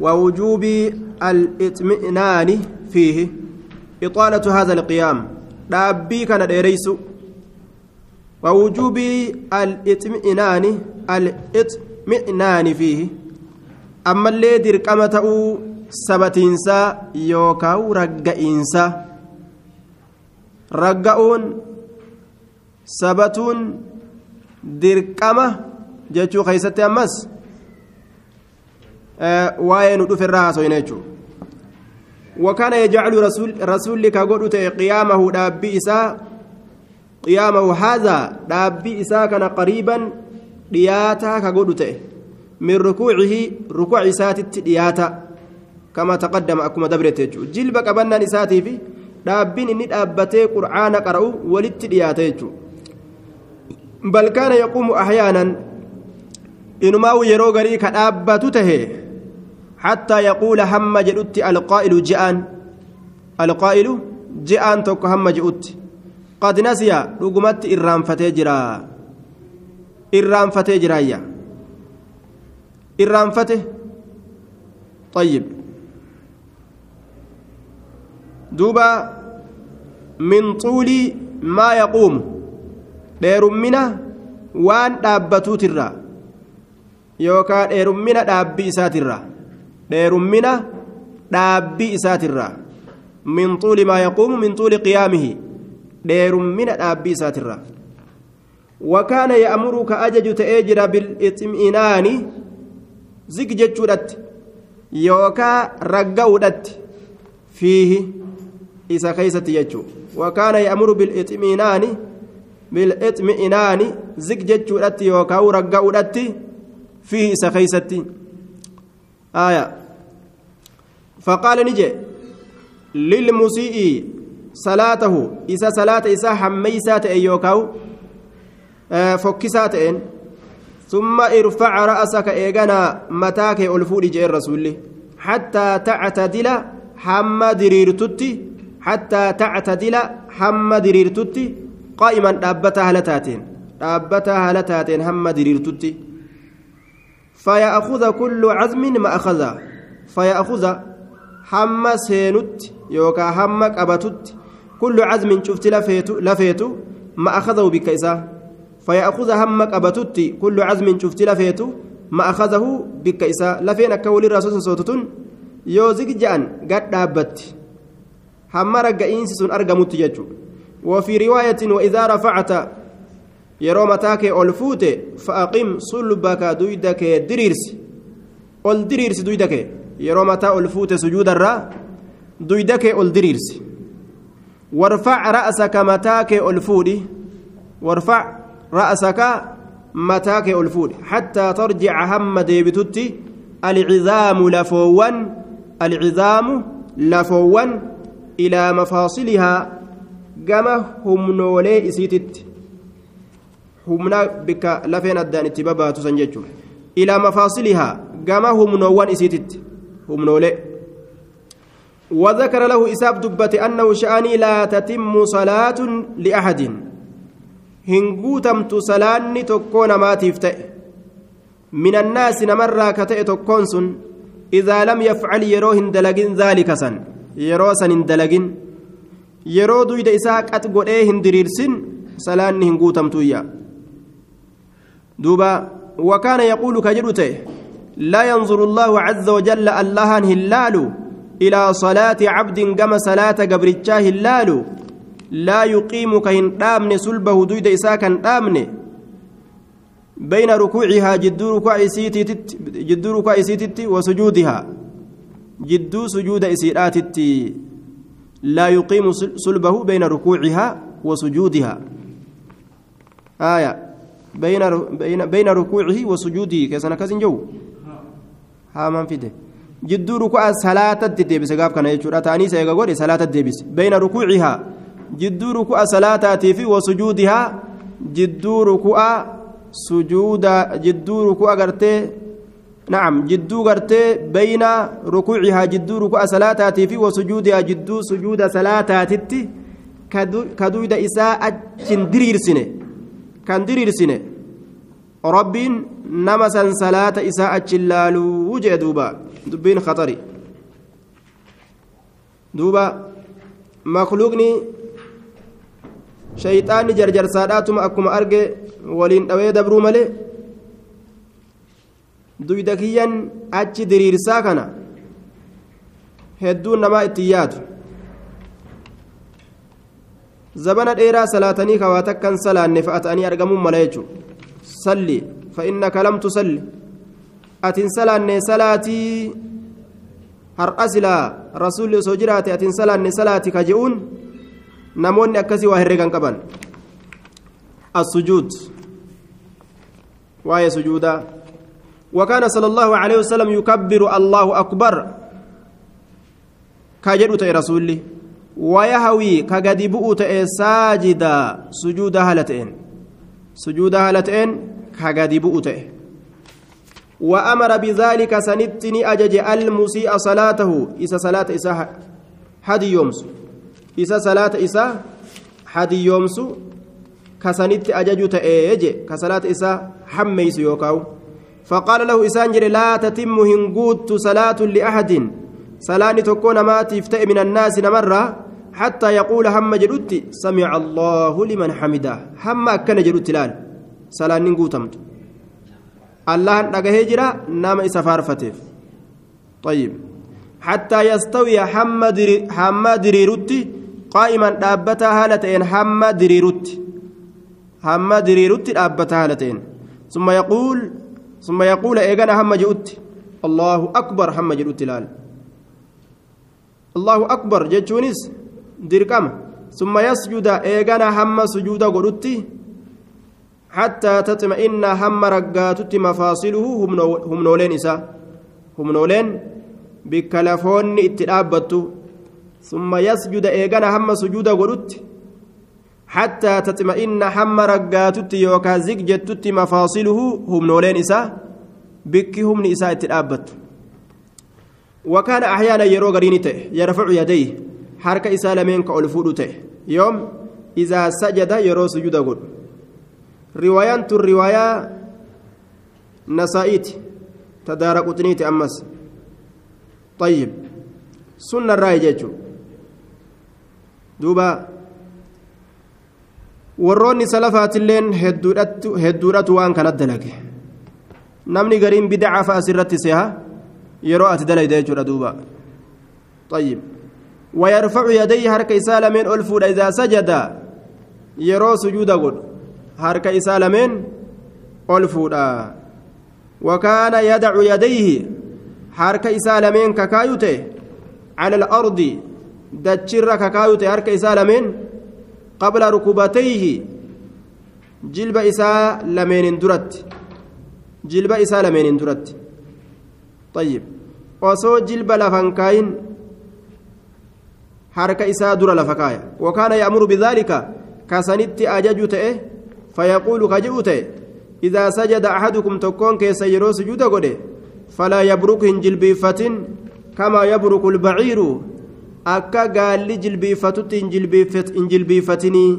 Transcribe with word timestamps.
ووجوب 0.00 0.64
الاطمئنان 1.22 2.50
فيه 2.92 3.28
إطالة 4.02 4.44
هذا 4.60 4.72
القيام 4.72 5.28
دابي 5.70 6.24
كان 6.24 6.46
ديريس 6.46 6.86
ووجوب 8.42 8.98
الاطمئنان 9.52 10.64
الاطمئنان 11.10 12.74
فيه 12.74 13.06
أما 14.06 14.28
اللي 14.28 14.58
درقمة 14.58 15.14
سبتينسا 15.90 17.02
يوكاو 17.14 17.92
رقئينسا 17.92 18.84
رقؤون 20.72 21.42
سبتون 22.84 23.58
درقمة 24.64 25.46
جتشو 26.10 26.42
خيستي 26.42 26.86
أمس 26.86 27.28
waa'ee 29.70 29.96
nu 29.96 30.06
dhuferraa 30.06 30.42
haasoyna 30.48 30.80
jechuudha. 30.80 31.18
وكان 32.38 32.72
يجعل 32.72 33.14
رسول 33.22 33.50
رسول 33.68 34.08
كغدوت 34.08 34.56
قيامه 34.56 35.30
دابي 35.30 35.76
إساء 35.76 36.06
قيامه 37.26 37.72
هذا 37.72 38.18
دابي 38.48 39.00
إساء 39.00 39.26
كان 39.26 39.42
قريبا 39.42 39.96
دياتا 40.72 41.38
كغدوت 41.38 41.82
من 42.60 42.76
ركوعه 42.76 43.32
ركوع 43.72 44.08
إسات 44.08 44.58
دياتا 44.58 45.08
كما 45.96 46.16
تقدم 46.16 46.60
أكما 46.60 46.86
دبرت 46.86 47.20
جلب 47.54 47.76
قبلنا 47.76 48.22
إساتي 48.22 48.62
في 48.62 48.78
دابين 49.26 49.68
إني 49.68 49.86
دابتي 49.86 50.44
قرآن 50.44 50.96
قرأوا 50.96 51.32
ولت 51.52 51.86
دياتا 51.86 52.32
بل 54.04 54.28
كان 54.28 54.52
يقوم 54.52 54.90
أحيانا 54.90 55.44
إنما 56.82 57.10
يرو 57.24 57.50
غري 57.50 57.76
كدابتو 57.76 58.48
تهي 58.48 59.07
حتى 59.78 60.18
يقول 60.18 60.60
هم 60.60 60.98
جئت 60.98 61.38
القائل 61.38 62.02
جاءن 62.02 62.44
القائل 63.40 63.98
جاءن 64.44 64.84
توك 64.84 65.06
هم 65.06 65.28
جئت. 65.28 65.64
قد 66.40 66.60
نسي 66.60 66.90
رقمت 67.22 67.66
إرام 67.66 68.02
فتجرا 68.02 68.60
إرام 70.14 70.50
فتجرا 70.50 71.20
إرام 73.00 73.30
فته 73.30 73.60
طيب. 75.14 75.44
دوبا 78.52 78.90
من 80.18 80.54
طول 80.62 80.88
ما 81.42 81.74
يقوم. 81.74 82.14
ديرمنا 83.20 83.98
وان 84.54 85.00
دابتو 85.02 85.54
ترى. 85.54 85.88
يوكا 87.20 87.66
ديرمنا 87.66 88.22
دابي 88.22 88.70
ساترا 88.70 89.37
dheerummina 89.90 90.52
dhaabbii 91.32 91.92
isaatirraa 91.98 92.52
min 93.24 93.58
xuuli 93.62 93.84
maa 93.84 94.00
yaquumu 94.06 94.36
min 94.36 94.56
xuuli 94.56 94.78
qiyaamihi. 94.86 95.36
Dheerummina 96.08 96.76
dhaabbii 96.80 97.12
isaatirraa 97.18 97.58
wakaana 98.80 99.36
ya'muruu 99.36 99.84
ka 99.84 100.00
ajaju 100.06 100.34
ta'ee 100.40 100.62
jira 100.62 100.88
bilixminaani 100.88 102.12
zig 103.36 103.54
jechuudhatti 103.60 104.16
yookaa 105.06 105.70
ragga'uudhatti 105.94 106.76
fiihi 107.60 107.98
isa 108.88 109.12
keeysatti 109.12 109.52
jechuu. 109.52 109.84
Wakaana 110.16 110.58
ya'muru 110.58 110.94
bilixminaani 110.94 111.88
bilixminaani 112.74 113.86
zig 114.28 114.46
jechuudhatti 114.52 115.06
yookaa 115.06 115.42
ragga'uudhatti 115.58 116.24
fiihi 117.02 117.32
isa 117.32 117.50
keeysatti. 117.50 118.02
آية. 119.38 119.76
فقال 121.20 121.58
نجي 121.66 121.88
للمسيء 122.94 124.04
صلاته. 124.54 125.14
إسا 125.50 125.70
صلاة 125.70 126.04
إسا 126.12 126.34
حميسات 126.34 127.06
أيوكاو 127.06 127.66
آه 128.92 129.16
فكسات 129.16 129.74
إن. 129.74 130.00
ثم 130.88 131.20
ارفع 131.20 131.84
رأسك 131.84 132.28
إيغانا 132.28 133.02
متاك 133.10 133.60
ألفود 133.60 134.04
جاء 134.10 134.24
الرسول. 134.24 134.64
حتى 135.18 135.78
تعتدل 135.84 136.48
حما 136.96 137.52
دريرتتي 137.52 138.30
حتى 138.80 139.32
تعتدل 139.32 139.96
حما 140.30 140.78
دريرتتي 140.78 141.54
قائما 141.98 142.30
دابتها 142.30 142.90
هلتاتين. 142.90 143.40
دابتها 143.80 144.50
هلتاتين 144.50 145.04
حما 145.04 145.30
دريرتتي 145.30 146.07
فيأخذ 147.44 148.02
كل 148.10 148.42
عزم 148.44 148.82
ما 149.02 149.16
أخذ. 149.16 149.40
فيأخذ 150.14 150.64
حما 151.50 151.96
سينت 151.96 152.62
يوكا 152.90 153.30
حما 153.30 153.66
قبتت 153.78 154.34
كل 154.80 154.96
عزم 155.02 155.30
شفت 155.44 155.66
لفيت 155.66 156.10
لفيت 156.10 156.60
ما 157.16 157.38
أخذه 157.38 157.68
بكيسا 157.68 158.28
فيأخذ 158.86 159.32
حما 159.32 159.64
قبتت 159.64 160.16
كل 160.42 160.56
عزم 160.62 160.98
شفت 160.98 161.22
لفيت 161.22 161.60
ما 162.10 162.30
أخذه 162.30 162.64
بكيسا 163.04 163.60
لفين 163.62 163.94
كول 163.94 164.24
الرسول 164.24 164.62
صوتتون؟ 164.62 165.00
جان 165.66 166.42
قد 166.70 166.90
دابت. 166.90 167.54
حما 168.48 168.80
رقئينس 168.80 169.28
سن 169.38 169.50
أرقمت 169.50 169.94
يجو 169.94 170.24
وفي 170.84 171.16
رواية 171.26 171.62
وإذا 171.62 172.06
رفعت 172.06 172.50
yeroo 173.60 173.86
mataa 173.86 174.16
kee 174.16 174.32
ol 174.32 174.52
fuute 174.52 174.90
fa'aqim 175.26 175.68
sulbaka 175.90 176.54
duyda 176.60 176.94
kee 176.94 177.20
diriirsi 177.28 177.70
ol 178.64 178.84
diriirsi 178.90 179.22
duyda 179.28 179.48
kee 179.48 179.64
yeroo 180.06 180.24
mataa 180.24 180.52
ol 180.58 180.68
fuute 180.68 180.98
sujuudarraa 180.98 181.56
duyda 182.48 182.78
kee 182.78 182.94
ol 182.94 183.10
diriirsi 183.16 183.62
warfac 184.72 185.22
ra'saka 185.36 185.84
mataa 185.84 186.24
kee 186.24 186.40
ol 186.40 186.60
fuudhi 186.60 186.96
warfac 187.82 188.26
ra'saka 188.72 189.28
mataa 189.94 190.42
kee 190.42 190.54
ol 190.54 190.68
fuudhi 190.74 190.96
hattaa 191.10 191.54
tarjica 191.54 192.06
hamma 192.12 192.44
deebitutti 192.50 193.14
alcizaamu 193.62 194.50
lafoowwan 194.50 195.16
alcizaamu 195.80 196.62
lafoowwan 197.12 197.70
ilaa 198.36 198.72
mafaasilihaa 198.72 199.66
gama 200.48 200.74
humnoolee 201.04 201.78
isiititti 201.88 202.46
humna 203.88 204.24
bikka 204.46 204.82
lafeen 204.92 205.18
addaan 205.24 205.46
itti 205.50 205.64
babaatu 205.68 206.02
san 206.06 206.16
jechuun 206.20 206.46
ilaa 206.96 207.18
mafaasilihaa 207.26 207.92
gama 208.24 208.50
humnoowwan 208.60 209.14
isiititti 209.16 209.60
humnoolee. 210.08 210.56
وذكر 212.10 212.66
له 212.66 212.92
إساب 212.92 213.20
دبة 213.20 213.66
أنه 213.66 213.92
شأني 213.92 214.36
لا 214.36 214.64
تتم 214.64 215.24
صلاة 215.24 215.78
لأحد 216.18 216.60
هنقوتمت 217.88 218.74
صلاني 218.74 219.42
تكون 219.42 219.94
ما 219.94 220.14
تفتئ 220.14 220.56
من 221.72 221.94
الناس 221.94 222.42
نمر 222.42 222.90
كتئ 222.90 223.20
تكونس 223.24 223.72
إذا 224.52 224.78
لم 224.84 224.98
يفعل 225.02 225.42
يروهن 225.42 225.90
دلقين 225.90 226.34
ذلك 226.34 226.74
سن 226.74 226.94
يروسن 227.36 228.04
دلقين 228.10 228.44
يرو 229.46 229.82
دويد 229.88 230.08
إساق 230.08 230.54
أتقول 230.54 230.86
إيه 230.88 231.10
هندريرسن 231.10 231.72
صلاني 232.26 232.70
هنقوتمت 232.70 233.14
إياه 233.16 233.44
دوبا 235.18 235.68
وكان 235.98 236.40
يقول 236.40 236.80
كجرته 236.80 237.36
لا 237.96 238.22
ينظر 238.30 238.64
الله 238.64 239.00
عز 239.00 239.28
وجل 239.28 239.68
الله 239.68 240.18
هلال 240.18 240.90
إلى 241.42 241.72
صلاة 241.72 242.16
عبد 242.22 242.60
كما 242.60 242.98
صلاة 242.98 243.38
قبرتشاه 243.50 244.00
هلال 244.00 244.64
لا 245.30 245.64
يقيم 245.64 246.18
كهن 246.18 246.58
دامن 246.58 246.98
سلبه 246.98 247.44
دويد 247.46 247.66
إساكا 247.66 248.08
دامن. 248.08 248.66
بين 250.16 250.50
ركوعها 250.50 251.16
جدو 251.16 251.56
ركوع 251.56 251.76
جدو 252.88 253.12
ركوع 253.18 253.34
إسيتت 253.38 253.80
وسجودها. 253.86 254.66
جدو 255.60 256.08
سجود 256.08 256.44
إسيراتت 256.44 257.18
لا 258.42 258.68
يقيم 258.68 259.12
سلبه 259.36 259.84
بين 259.84 260.02
ركوعها 260.02 260.82
وسجودها. 261.04 261.80
آية. 263.40 263.87
بين 264.34 265.48
ركوعه 265.48 266.04
وسجوده. 266.04 266.66
كسنا 266.72 266.94
كزن 266.94 267.18
جو؟ 267.18 267.38
ها 268.74 268.90
من 268.90 269.06
فيده. 269.06 269.30
جدو 269.84 270.16
ركوع 270.16 270.52
صلاة 270.52 270.98
الدبس 271.04 271.52
قاب 271.52 271.70
كان 271.70 271.86
يجور. 271.86 272.18
تاني 272.18 272.48
سيغا 272.48 272.94
صلاة 272.94 273.22
الدبس 273.22 273.62
بين 273.62 273.94
ركوعها. 273.94 274.64
جدو 275.18 275.52
ركوع 275.52 275.84
صلاة 275.84 276.36
في 276.36 276.64
وسجودها. 276.64 277.62
جدو 278.12 278.62
ركوع 278.62 279.26
سجود 279.72 280.46
جدو 280.84 281.30
ركوع 281.30 281.54
غرتي 281.54 282.10
نعم. 282.90 283.26
جدو 283.26 283.62
غرتي 283.62 284.14
بين 284.34 284.62
ركوعها. 285.06 285.64
جدو 285.64 285.98
ركوع 285.98 286.24
صلاة 286.26 286.70
في 286.70 286.96
وسجودها. 286.96 287.60
جدو 287.60 288.02
سجود 288.02 288.46
صلاة 288.46 289.04
تتي 289.04 289.48
كدو 290.10 290.44
كدو 290.58 290.84
إذا 290.84 291.24
أجن 291.24 292.10
درير 292.10 292.36
سنة. 292.36 292.66
Kan 293.48 293.64
diriirsine 293.68 294.16
rabbiin 295.36 295.74
nama 296.26 296.46
san 296.54 296.68
salaata 296.80 297.22
isaa 297.30 297.50
achi 297.58 297.78
laaluu 297.90 298.60
jee 298.64 298.78
duuba 298.82 299.06
dubbiin 299.52 299.80
khaxari 299.86 300.16
duuba 302.58 302.84
makluuqni 303.96 304.48
shayxaanni 306.42 306.92
jarjarsaadhaatuma 307.00 307.80
akkuma 307.86 308.10
arge 308.18 308.42
waliin 309.00 309.28
dhawee 309.28 309.52
dabruu 309.58 309.80
malee 309.86 310.06
duyda 312.48 312.76
kiyyan 312.82 313.12
achi 313.60 313.86
diriirsaa 313.90 314.42
kana 314.46 314.64
hedduun 316.42 316.80
namaa 316.84 317.02
ittiin 317.08 317.30
yaadu 317.34 317.56
salaanne 322.44 322.82
fa'atanii 322.86 323.26
argamuun 323.30 323.60
mala 323.66 323.78
jechuudha 323.84 324.12
salli 324.84 325.18
fa'innaka 325.56 326.02
lam 326.02 326.16
tusalli 326.20 326.60
atiin 327.68 327.90
salaanne 327.98 328.40
salaatii 328.50 329.32
har'a 330.60 330.86
silaa 330.94 331.22
rasuulli 331.64 331.96
osoo 332.02 332.16
jiraate 332.22 332.52
atiin 332.56 332.72
salaanne 332.80 333.10
salaati 333.18 333.50
ka 333.56 333.62
je'uun 333.68 333.94
namoonni 335.04 335.38
akkasii 335.42 335.70
waa 335.72 335.82
herregan 335.82 336.10
qaban 336.10 336.36
السجود 337.96 338.48
واي 340.44 340.70
سجودا 340.70 341.14
وكان 342.12 342.48
صلى 342.48 342.66
الله 342.66 342.96
عليه 342.96 343.18
وسلم 343.18 343.48
يكبر 343.58 344.02
الله 344.16 344.46
أكبر 344.60 344.94
كجدت 347.04 347.42
رسولي 347.42 347.98
ويهوي 348.58 349.42
كقد 349.42 349.82
بؤت 349.82 350.22
ساجدا 350.58 351.64
سجود 351.70 352.16
هلتين 352.16 352.72
سجود 353.54 353.94
هلتين 353.94 354.48
كقد 355.00 355.34
بؤت 355.34 355.68
وأمر 357.20 357.76
بذلك 357.76 358.38
سنتني 358.38 359.12
أجج 359.12 359.36
المسيء 359.36 360.16
صلاته. 360.16 360.88
إسا 361.04 361.18
صلاة 361.18 361.46
إسا 361.54 361.88
حدي 362.62 362.92
يومس 362.92 363.24
إسا 363.98 364.18
صلاة 364.18 364.54
إسا 364.64 365.00
حدي 365.66 366.04
يومس 366.04 366.40
كسنت 367.42 367.90
أجج 367.90 368.28
تأيج 368.28 369.06
كصلاة 369.08 369.42
إسا 369.50 369.90
حميس 370.06 370.58
يوكاو. 370.58 371.02
فقال 371.64 372.06
له 372.06 372.26
إسان 372.26 372.50
لا 372.50 372.96
تتم 372.96 373.38
هنقوت 373.38 374.12
صلاة 374.12 374.62
لأحد. 374.62 375.30
صلاة 375.80 376.12
تكون 376.12 376.60
ما 376.60 376.82
تفتئ 376.82 377.26
من 377.26 377.38
الناس 377.38 377.78
نمرة. 377.78 378.47
حتى 378.74 379.08
يقول 379.20 379.46
هم 379.46 379.74
جلوت 379.74 380.14
سمع 380.30 380.76
الله 380.76 381.46
لمن 381.46 381.72
حمده. 381.72 382.18
هم 382.44 382.68
أكن 382.68 383.02
جلوت 383.02 383.30
لال 383.30 383.50
صلاة 384.10 384.38
نقوتمت 384.38 384.94
الله 386.28 386.60
نقه 386.62 387.02
جرا 387.02 387.26
نام 387.48 387.80
إسفار 387.80 388.22
فتف 388.22 388.56
طيب. 389.62 389.92
حتى 390.60 391.00
يستوي 391.02 391.60
حمد 391.60 392.48
حمد 392.50 393.06
ريروتي 393.06 393.60
قائما 394.10 394.50
دابتا 394.50 395.08
هالتين 395.24 395.64
حمد 395.64 396.22
ريروتي 396.22 396.74
حمد 397.82 398.30
ريروتي 398.30 398.72
دابتا 398.72 399.24
هالتين. 399.24 399.58
ثم 400.10 400.30
يقول 400.30 400.90
ثم 401.42 401.62
يقول 401.62 401.98
إيغانا 401.98 402.40
هم 402.40 402.54
جئت 402.54 402.86
الله 403.44 403.92
أكبر 404.00 404.40
هم 404.40 404.52
جئت 404.52 404.82
لال 404.82 405.08
الله 406.96 407.24
أكبر 407.24 407.60
جتونس 408.77 408.77
دركم 408.83 409.25
ثم 409.79 409.95
يسجد 409.97 410.47
إيغانا 410.47 411.07
هم 411.23 411.45
سجود 411.45 411.83
قلت 411.83 412.25
حتى 413.69 414.21
تطمئن 414.21 414.83
هم 414.83 415.25
رقاتت 415.25 415.95
مفاصله 415.95 416.65
هم 417.29 417.41
نولين 417.43 417.71
إسا 417.73 417.93
هم 418.79 418.91
نولين 418.91 419.27
بكلفون 420.05 420.99
اتلابت 420.99 421.71
ثم 422.69 422.91
يسجد 422.95 423.45
إيغانا 423.45 423.97
هم 423.97 424.15
سجود 424.15 424.47
قلت 424.47 424.89
حتى 426.07 426.61
تطمئن 426.61 427.23
هم 427.23 427.59
رقاتت 427.59 428.33
يوكا 428.33 428.77
زججتت 428.77 429.47
مفاصله 429.47 430.19
هم 430.47 430.65
نولين 430.65 430.97
إسا 430.97 431.19
بك 432.05 432.39
هم 432.39 432.59
نساء 432.65 432.91
اتلابت 432.91 433.47
وكان 435.05 435.43
أحيانا 435.43 435.83
يرو 435.83 436.09
غرينته 436.09 436.55
يرفع 436.71 437.05
يديه 437.21 437.49
حركة 437.98 438.34
إسالمين 438.34 438.82
كأولفودته 438.82 439.50
يوم 439.88 440.28
إذا 440.78 441.10
سجد 441.10 441.52
يرو 441.52 441.86
سجود 441.86 442.16
قل 442.16 442.38
روايان 443.56 444.04
الرواية 444.12 444.66
نسائيت 446.28 446.86
تدارك 447.66 448.18
تنيت 448.18 448.42
أمس 448.42 448.74
طيب 450.18 450.50
سنة 451.38 451.74
الرأي 451.74 451.98
جيتشو 451.98 452.30
دوبا 454.20 454.78
warroonni 456.86 457.26
salafaatilleen 457.26 458.12
hedduudhatu 458.14 459.54
waan 459.58 459.74
kanat 459.74 459.96
dalage 459.98 460.30
namni 461.56 461.78
gariin 461.82 462.06
bidacaa 462.12 462.42
fa'a 462.48 462.60
asirratti 462.62 462.98
seha 463.04 463.24
yeroo 464.10 464.28
ati 464.34 464.46
dalayda 464.50 464.82
jechuudha 464.82 465.04
duuba 465.10 465.30
طيب 466.50 466.97
ويرفع 467.54 468.10
يديه 468.22 468.50
حركة 468.50 468.76
إسالمين 468.76 469.26
ألفود 469.26 469.62
إذا 469.62 469.90
سجد 469.90 470.30
يرو 471.38 471.76
سجود 471.76 472.10
قل 472.10 472.34
حركة 472.98 473.36
إسالمين 473.36 474.04
ألفود 474.90 475.34
وكان 476.62 477.14
يدع 477.24 477.54
يديه 477.74 478.26
حركة 478.92 479.36
إسالمين 479.36 479.92
ككايوته 479.94 480.64
على 481.38 481.56
الأرض. 481.56 482.00
دتشر 482.72 483.36
ككايوته 483.36 483.90
حركة 483.90 484.14
إسالمين 484.14 484.64
قبل 485.60 485.82
ركبتيه. 485.82 486.82
جلب 488.04 488.36
إساء 488.36 489.04
لمن 489.06 489.58
درت 489.58 490.04
جلب 491.04 491.32
إساء 491.32 491.96
درت 491.96 492.36
طيب. 493.54 493.82
jilba 494.86 495.16
lafan 495.16 495.54
kaayin 495.54 496.07
harka 497.98 498.26
isaa 498.32 498.54
dura 498.60 498.74
lafa 498.80 498.94
kaaya 499.00 499.20
wakaana 499.46 499.76
ya'muru 499.82 500.06
bidaalika 500.12 500.58
kasanitti 501.12 501.66
ajaju 501.76 502.08
ta'e 502.14 502.30
fayaquulu 502.96 503.48
ka 503.52 503.60
jedhu 503.66 503.82
ta'e 503.88 504.00
idaa 504.68 504.90
sajada 504.98 505.34
axadukum 505.36 505.78
tokkoon 505.84 506.18
keessa 506.22 506.46
yeroo 506.54 506.72
sujuuda 506.78 507.08
godhe 507.14 507.32
falaa 507.96 508.22
yabruk 508.30 508.62
hin 508.68 508.80
jilbiiffatin 508.84 509.58
kamaa 510.18 510.46
yabruku 510.52 510.90
lbaciiru 510.96 511.48
akka 512.36 512.64
gaalli 512.78 513.16
jilbiiffatutti 513.24 514.00
hin 514.00 514.88
jilbiiffatinii 514.92 515.70